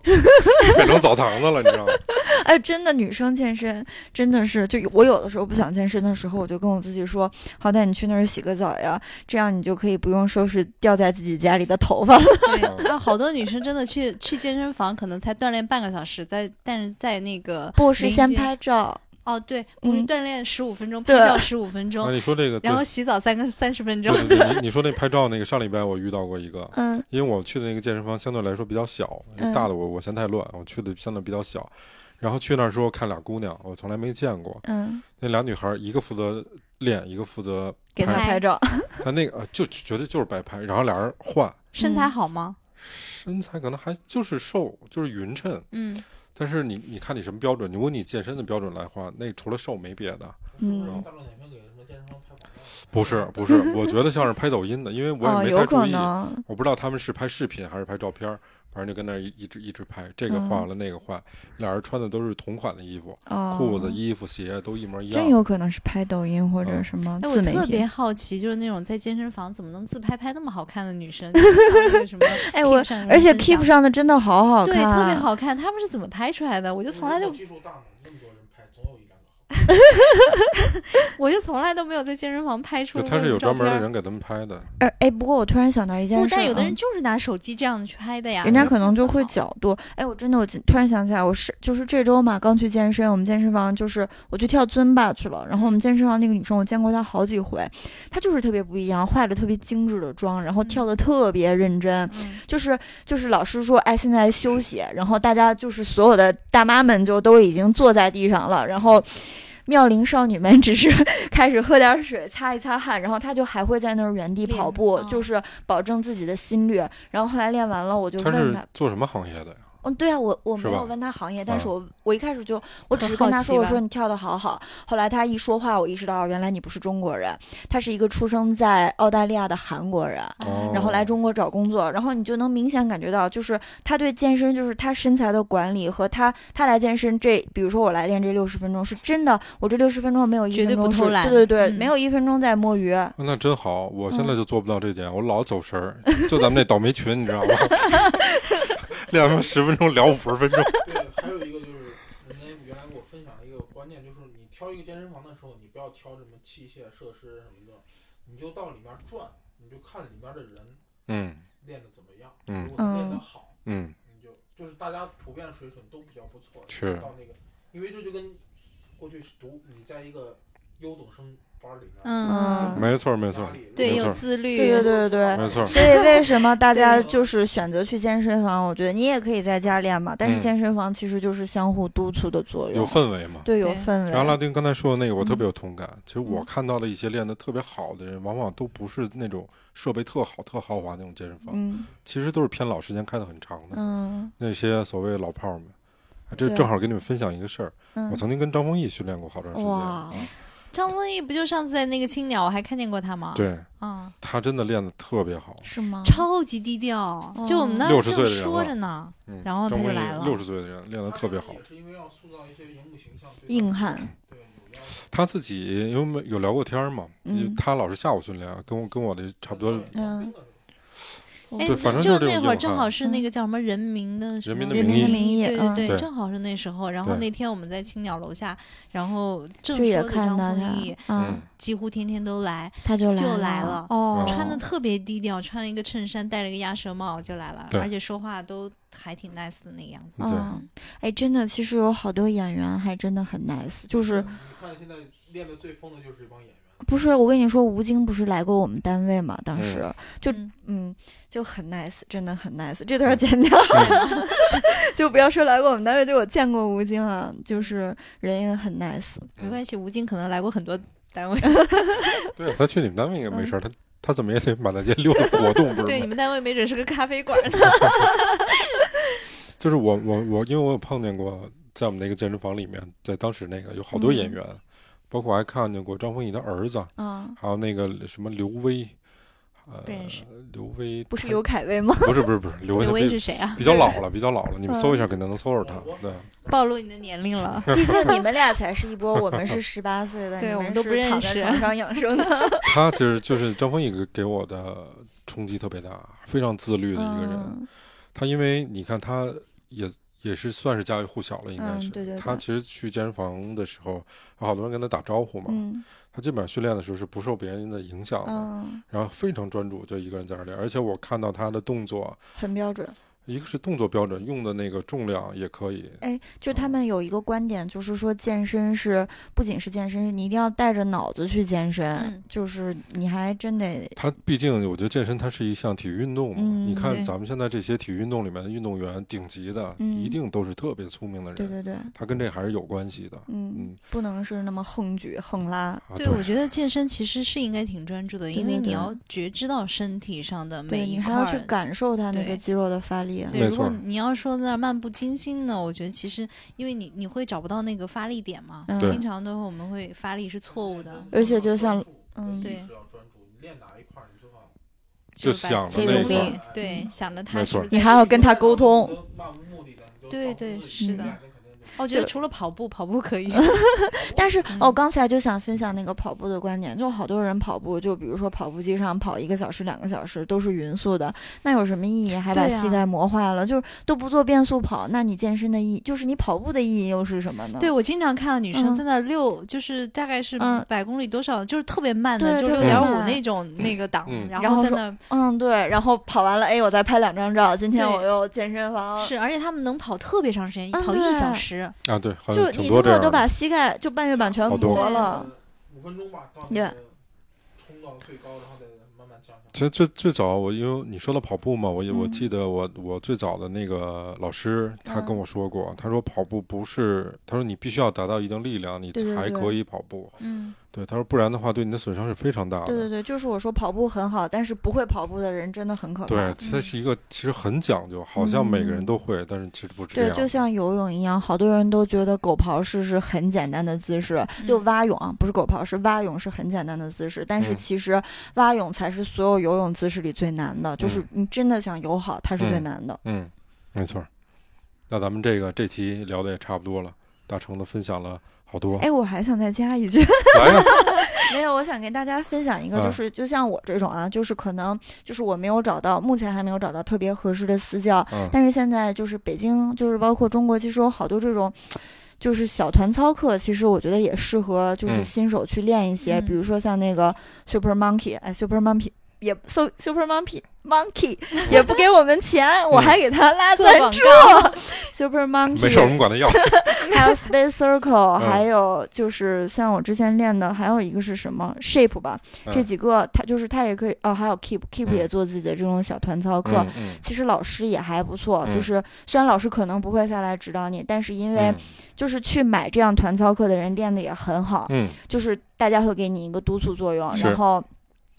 [0.77, 1.91] 变成澡堂子了，你知道吗？
[2.45, 8.97] 哎，真的，女生健身真的是，就我有的时候不想健身的时候，我就跟我自己说，好歹你去那儿洗个澡呀，
[9.27, 12.23] 这样你就可以不用收拾掉在自己家里的头发了。
[12.47, 24.13] 对，那，好多女生真的去去健身房，可能才锻炼半个小时，在但是在那个不是先拍照，哦，对，不是嗯锻炼十五分钟，拍照十五分那钟，你说这个，然后洗澡三个三十分钟。
[24.15, 31.69] 你 你说那拍照那个，上礼拜我遇到过一个，嗯因为我去的那个健身房相对来说比较小，嗯大的我我嫌太乱，我去的相对比较小。
[32.19, 34.57] 然后去那儿时候看俩姑娘，我从来没见过。
[34.63, 36.41] 嗯，那俩女孩，一个负责
[36.77, 38.39] 练，一个负责给她拍。
[38.39, 38.57] 照，
[39.03, 42.55] 她那个呃就绝对就是摆拍，然后俩人换，身材好吗？
[43.23, 45.61] 身材可能还就是瘦，就是匀称。
[45.71, 46.01] 嗯，
[46.33, 47.71] 但是你你看你什么标准？
[47.71, 50.35] 如果你健身的标准来话，那除了瘦没别的。
[50.59, 51.03] 嗯
[52.91, 58.29] 不是不是，我觉得像是拍抖音的，因为我也哦，没有太注意，可能，我不知道他们是拍视频还是拍照片，
[58.71, 61.21] 反正就跟那儿一一直一直拍，这个换了那个换，
[61.57, 65.29] 俩人穿的都是同款的衣服，哦，裤子、衣服、鞋都一模一样真。
[65.31, 67.83] 有可能是拍抖音或者嗯什么哎，我特别。
[67.85, 71.31] 好奇，就是那种在健身房怎么能自拍拍那么好看的女生？
[72.05, 72.77] 什么哎，我
[73.09, 75.15] 而且 Keep 上的真的好好看，对特别。
[75.15, 76.73] 好看，他们是怎么拍出来的？
[76.73, 79.42] 我就从来就如果技术大呢，那么多人拍，总有一两个好。
[81.17, 88.43] 我就从来都没有在健身房拍出过他是有专门的照片人给他们拍的，呃，哎，不过我突然想到一件不，事，但有的人嗯就是拿手机这样子去拍的呀。
[88.43, 89.75] 人家可能就会角度。
[89.95, 95.45] 哎，我真的，我突然想起来，我是就是这周嘛，刚去健身，我们健身房就是我去跳尊巴去了。
[95.47, 97.65] 然后我们健身房那个女生，我见过她好几回，
[98.09, 102.09] 她就是特别不一样，化着特别精致的妆，然后跳的特别认真。
[102.15, 109.03] 嗯，就是就是老师说，哎，现在休息，然后大家就是所有的大妈们就都已经坐在地上了，然后。
[109.65, 110.89] 妙龄少女们只是
[111.31, 116.81] 开始喝点水，擦一擦汗，然后她就还会在那儿原地跑步，哦就是保证自己的心率。
[117.11, 119.57] 然后后来练完了，我就问她，做什么行业的呀？
[119.83, 124.61] 嗯，对啊，我我没有问他行业，但是啊我我一开始就我只是跟他说，我说你跳的好好。
[124.85, 127.37] 后来他一说话，我意识到原来你不是中国人，
[127.69, 130.23] 他是一个出生在澳大利亚的韩国人。
[130.45, 142.95] 哦然后来中国找工作，然后你就能明显感觉到，就是他对健身，就是他身材的管理和他他来健身这，比如说我来练这六十分钟，是真的，我这六十分钟没有一分钟是不偷懒对对对，嗯没有一分钟在摸鱼。
[143.17, 145.95] 那真好，我现嗯在就做不到这点，我老走神儿，
[146.27, 147.45] 就咱们那倒霉群，你知道吗？
[149.13, 151.93] 练完十分钟聊五十分钟， 对，还有一个就是，
[152.27, 157.73] 人家原来给我分享了一个观念，就是你挑一个健身房的时候，你不要挑什么器械设施什么的，
[158.25, 161.37] 你就到里面转，你就看里面的人嗯。
[161.65, 162.33] 练的怎么样。
[162.47, 162.65] 嗯。
[162.65, 166.95] 如果练得好，嗯，你就就是大家普遍水准都比较不错，是。
[166.95, 167.33] 到那个，
[167.71, 168.35] 因为这就跟
[168.97, 170.39] 过去读你在一个
[170.79, 173.47] 优等生班里面，嗯，没错没错。
[173.75, 175.09] 对，有自律，对对对对。
[175.09, 178.67] 对没错，所以为什么大家就是选择去健身房？
[178.67, 180.41] 我觉得你也可以在家练嘛，但是嗯。
[180.41, 183.41] 健身房其实就是相互督促的作用，有氛围嘛。
[183.45, 184.11] 对有氛围。
[184.11, 185.89] 然后拉丁刚才说的那个，我特别有同感。
[186.05, 191.85] 其实我嗯看到了一些练得特别好的人，往往都不是那种设备特好、特豪华那种健身房，嗯。
[192.03, 193.75] 其实都是偏老，时间开得很长的。
[193.77, 194.31] 嗯。
[194.37, 195.63] 那些所谓老炮儿们，
[196.29, 197.71] 啊这正好给你们分享一个事儿。
[197.93, 200.27] 我嗯，曾经跟张丰毅训练过好长时间。
[200.73, 205.55] 张丰毅不就上次在那个青鸟，我还看见过他吗？，对嗯，他真的练的特别好。
[205.63, 206.01] 是吗？
[206.03, 211.53] 超级低调，就我们那儿60岁正的人说着呢，嗯，然后他就来了六十岁的人练的特别好。
[211.65, 213.97] 是因为要塑造一些荧幕形象，硬汉。
[215.11, 219.79] 他自己因为没有聊过天儿嘛，嗯他老是下午训练，跟我跟我的差不多。
[219.93, 220.33] 嗯
[221.59, 225.45] 哎，对反正就那会儿正好是那个叫什么人民的什么人民的名义。
[225.45, 226.89] 对对对正好是那时候。
[226.89, 228.57] 然后那天我们在青鸟楼下，
[228.91, 231.23] 然后正说着张看到丰毅，嗯。
[231.23, 240.21] 嗯，几乎天天都来，他就就来来了哦，穿的特别低调，穿了一个衬衫，戴了一个鸭舌帽就来了，而且说话都还挺 nice 的那个样子。
[240.23, 240.31] 对。
[240.31, 240.67] 嗯，
[240.99, 244.27] 哎，真的，其实有好多演员还真的很 nice，就是你
[244.59, 244.95] 看现在
[245.31, 249.37] 练的最疯的就是这帮演员，不是我跟你说，吴京不是来过我们单位嘛？
[249.45, 250.95] 当时、就嗯嗯
[251.29, 253.57] 就很 nice，真的很 nice，这段剪掉，
[254.95, 259.15] 就不要说来过我们单位，就我见过吴京啊，就是人也很 nice。
[259.41, 260.77] 没关系，吴京可能来过很多
[261.13, 261.39] 单位，
[262.35, 263.69] 对他去你们单位应该没事儿，他
[264.01, 265.99] 他怎么也得满大街溜达活动，不对？
[266.01, 267.57] 你们单位没准是个咖啡馆呢。
[269.57, 274.43] 就是我我我，因为我有碰见过，在我们那个健身房里面，在当时那个有好多演员，
[275.13, 278.87] 包括我还看见过张丰毅的儿子，嗯，还有那个什么刘威，
[279.67, 281.93] 呃不认识，刘威不是刘恺威吗？
[281.99, 283.53] 不是不是不是刘威，刘威是谁啊？
[283.55, 285.75] 比较老了， 比较老了，你们搜一下肯定能搜着他。
[286.01, 286.11] 对，
[286.49, 287.61] 暴露你的年龄了。
[287.75, 292.25] 毕竟你们俩才是一波，我们是十八岁的，你对我们都不认识躺在床上养生的
[292.73, 294.87] 他其实就是张丰毅给给我的
[295.27, 295.91] 冲击特别大，
[296.25, 297.29] 非常自律的一个人。
[297.33, 297.67] 嗯
[298.15, 299.27] 他因为你看，他
[299.69, 299.89] 也
[300.23, 301.89] 也是算是家喻户晓了，应该是。
[301.89, 304.03] 嗯对对对他其实去健身房的时候，
[304.39, 305.47] 有好多人跟他打招呼嘛。
[305.49, 305.83] 嗯
[306.15, 310.55] 他基本上训练的时候是不受别人的影响的，嗯，然后非常专注，就一个人在那儿练。
[310.55, 312.87] 而且我看到他的动作，很标准。
[313.25, 315.89] 一个是动作标准，用的那个重量也可以。
[316.01, 326.35] 哎，就他们有一个观点，就是说健身是不仅是健身，你一定要带着脑子去健身，嗯就是你还真得他毕竟，我觉得健身它是一项体育运动嘛。
[326.39, 333.17] 嗯你看咱们现在这些体育运动里面的运动员，顶级的、嗯一定都是特别聪明的人，对对对，他跟这还是有关系的。
[333.27, 335.57] 嗯嗯，不能是那么横举横拉。
[335.57, 341.19] 啊，对，我觉得健身其实是应该挺专注的，因为你要觉知到身体上的每对一块儿。
[341.19, 343.12] 你还要去感受它那个肌肉的发力。
[343.31, 348.79] 对，如果你要说在那漫不经心呢，我觉得其实因为你你会找不到那个发力点嘛，嗯。
[348.79, 351.83] 经常都会我们会发力是错误的，而且就像
[352.15, 352.41] 嗯。
[352.41, 354.49] 对是要专注，你练哪一块儿你知道。
[354.49, 358.89] 把就想着集中力那块，对，想着他你还要跟他沟通。
[359.15, 361.05] 漫无目的的，对对是的
[361.77, 363.31] 我觉得除了跑步，跑步可以。
[364.15, 371.13] 但是嗯哦，刚才就想分享那个跑步的观点，就好多人跑步，就比如说跑步机上跑一个小时、两个小时都是匀速的，
[371.43, 372.15] 那有什么意义？
[372.15, 377.57] 还把膝盖磨坏了，就是都不做变速跑，那你健身的意义，就是你跑步的意义又是什么呢？
[377.59, 388.99] 对，我经常看到女生嗯在那溜，就是大概是嗯百公里多少，就是特别慢的，就六点五那种那个档嗯，然然后在那嗯，对，然后跑完了，哎，我再拍两张照，今天我又健身房。
[388.99, 391.91] 是，而且他们能跑特别长时间，嗯跑一小对时。
[391.91, 393.11] 啊，对，好就像挺你最后都。
[393.11, 395.25] 把膝盖就半月板全磨了，
[395.75, 396.63] 五分钟吧，对。
[397.57, 398.65] 冲到最高，然后再
[398.97, 402.11] 慢慢降下其实最最早我因为你说到跑步嘛，我也我嗯。
[402.11, 405.17] 记得我我最早的那个老师他跟嗯。
[405.17, 410.11] 我说过，他说跑步不是，他说你必须要达到一定力量，你才可以跑步。
[410.19, 412.65] 嗯，对，他说不然的话对你的损伤是非常大的。
[412.65, 416.07] 对对对，就是我说跑步很好，但是不会跑步的人真的很可怕。
[416.07, 428.01] 对，它是一个其实很讲究，好像每个人都会，但是其实不是这对，就像游泳一样，好多人都觉得狗刨式是很简单的姿势，就嗯蛙泳啊，不是狗刨式，蛙泳是很简单的姿势，但是嗯其实
[428.33, 432.99] 蛙泳才是所有游泳姿势里最难的，就是嗯你真的想游好，它是最嗯难的。
[433.03, 433.29] 嗯，
[433.73, 434.07] 没错儿。
[434.89, 436.91] 那咱们这个这期聊的也差不多了，
[437.27, 438.19] 大成子分享了
[438.53, 438.77] 好多。
[438.77, 439.99] 哎，我还想再加一句，
[441.33, 448.29] 没有，我想跟大家分享一个，啊就是就像我这种啊，就是可能就是我没有找到，目前还没有找到特别合适的私教，嗯。
[448.31, 451.51] 但是现在就是北京，就是包括中国，其实有好多这种。
[452.19, 455.03] 就是小团操课，其实我觉得也适合就是嗯。
[455.03, 456.25] 新手去练一些，嗯。
[456.25, 457.13] 比如说像那个
[457.45, 461.17] Super Monkey，哎，Super Monkey 也 So Super Monkey Monkey
[461.51, 463.99] 也不给我们钱，我还给他拉赞助。
[464.93, 466.29] Super Monkey 没事，我们管他要。
[466.93, 468.19] 还有 Space Circle，、嗯。
[468.19, 472.53] 还有就是像我之前练的，还有一个是什么 Shape 吧，嗯。
[472.53, 474.95] 这几个他就是他也可以哦，还有 Keep，Keep 嗯。
[474.95, 476.65] 也做自己的这种小团操课。
[477.01, 478.55] 其实老师也还不错，嗯。
[478.55, 481.55] 就是虽然老师可能不会下来指导你，但是因为嗯。
[481.95, 487.63] 就是去买这样团操课的人练的也很好，嗯，就是大家会给你一个督促作用，然后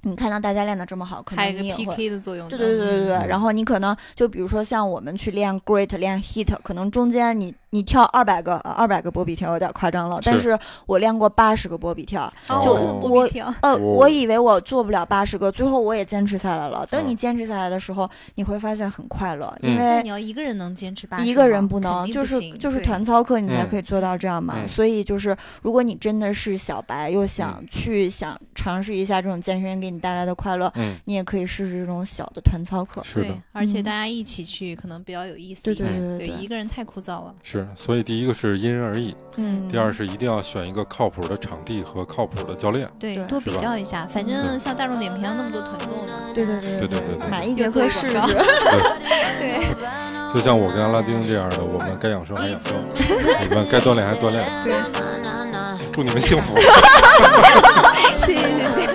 [0.04, 1.84] 你看到大家练的这么好，可还有一个能你也会。
[1.96, 2.56] PK 的作用的。
[2.56, 12.32] 对对对对对，嗯然后你可能就比如说像我们去练 Great 练 Hit，可能中间你你跳二百个二百个波比跳有点夸张了，但是是我练过八十个波比跳，
[12.62, 16.86] 就哦我跳，呃，哦我以为我做不了八十个，最后我也坚持下来了。
[16.86, 24.54] 等你嗯坚持下来的时候，你会发现很快乐，嗯因为你要一个人能坚持八十，一个人不能，就是就是团操课你才嗯可以做到这样嘛。
[24.56, 33.02] 嗯所以就是，如果你真的是小白，又想嗯去想尝试一下这种健身给你带来的快乐，嗯，你也可以试试这种小的团操课。
[33.02, 35.90] 是的对，，而且嗯大家一起去可能比较有意思对一点。
[35.90, 37.34] 对对对一个人太枯燥了。
[37.42, 37.63] 是。
[37.74, 42.88] 所以第一个是因人而异，嗯，第二是一定要选一个靠谱的场地和靠谱的教练。
[42.98, 44.06] 对，多比较一下。
[44.12, 46.12] 反正像大众点评那么多团购呢。
[46.34, 48.34] 对对对对对对对买一节又做课试试一广告。
[49.38, 49.74] 对，
[50.34, 52.74] 就像我跟阿拉丁这样的，我们该养生还养生，
[53.40, 54.44] 你们该锻炼还锻炼。
[54.64, 54.74] 对，
[55.92, 56.56] 祝你们幸福。
[58.16, 58.94] 谢谢谢谢。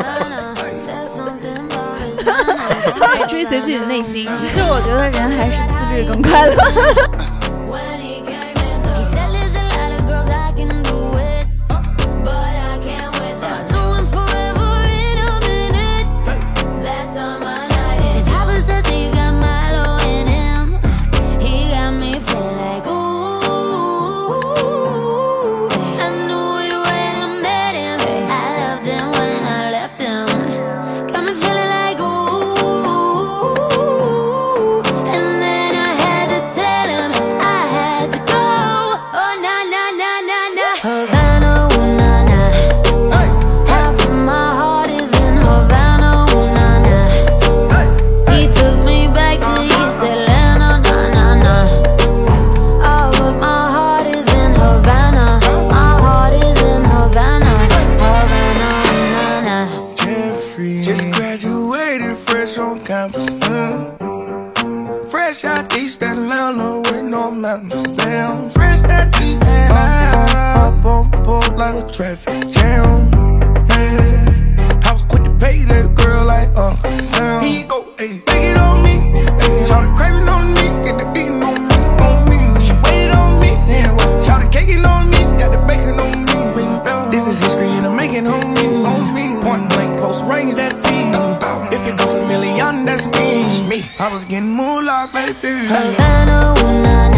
[2.99, 4.25] 来追随自己的内心。
[4.53, 7.38] 就我觉得人还是自律更快乐。
[67.55, 67.97] With no mountains.
[67.97, 70.77] Damn, fresh out East Atlanta.
[70.77, 73.09] Up on board like a traffic jam.
[73.69, 74.79] Yeah.
[74.85, 77.43] I was quick to pay that girl like Uncle Sam.
[77.43, 78.95] Here you go, ayy, take it on me.
[79.39, 82.59] Ayy, Shout craving on me, get the beating on me, on me.
[82.59, 87.11] She waited on me, yeah, well, shout caking on me, got the bacon on me.
[87.11, 89.41] This is history and I'm making on me, on me.
[89.43, 91.15] Point blank, close range, that feed.
[91.73, 93.67] If it goes a million, that's me.
[93.67, 93.89] me.
[93.99, 95.65] I was getting moolah, baby.
[95.67, 97.08] Havana,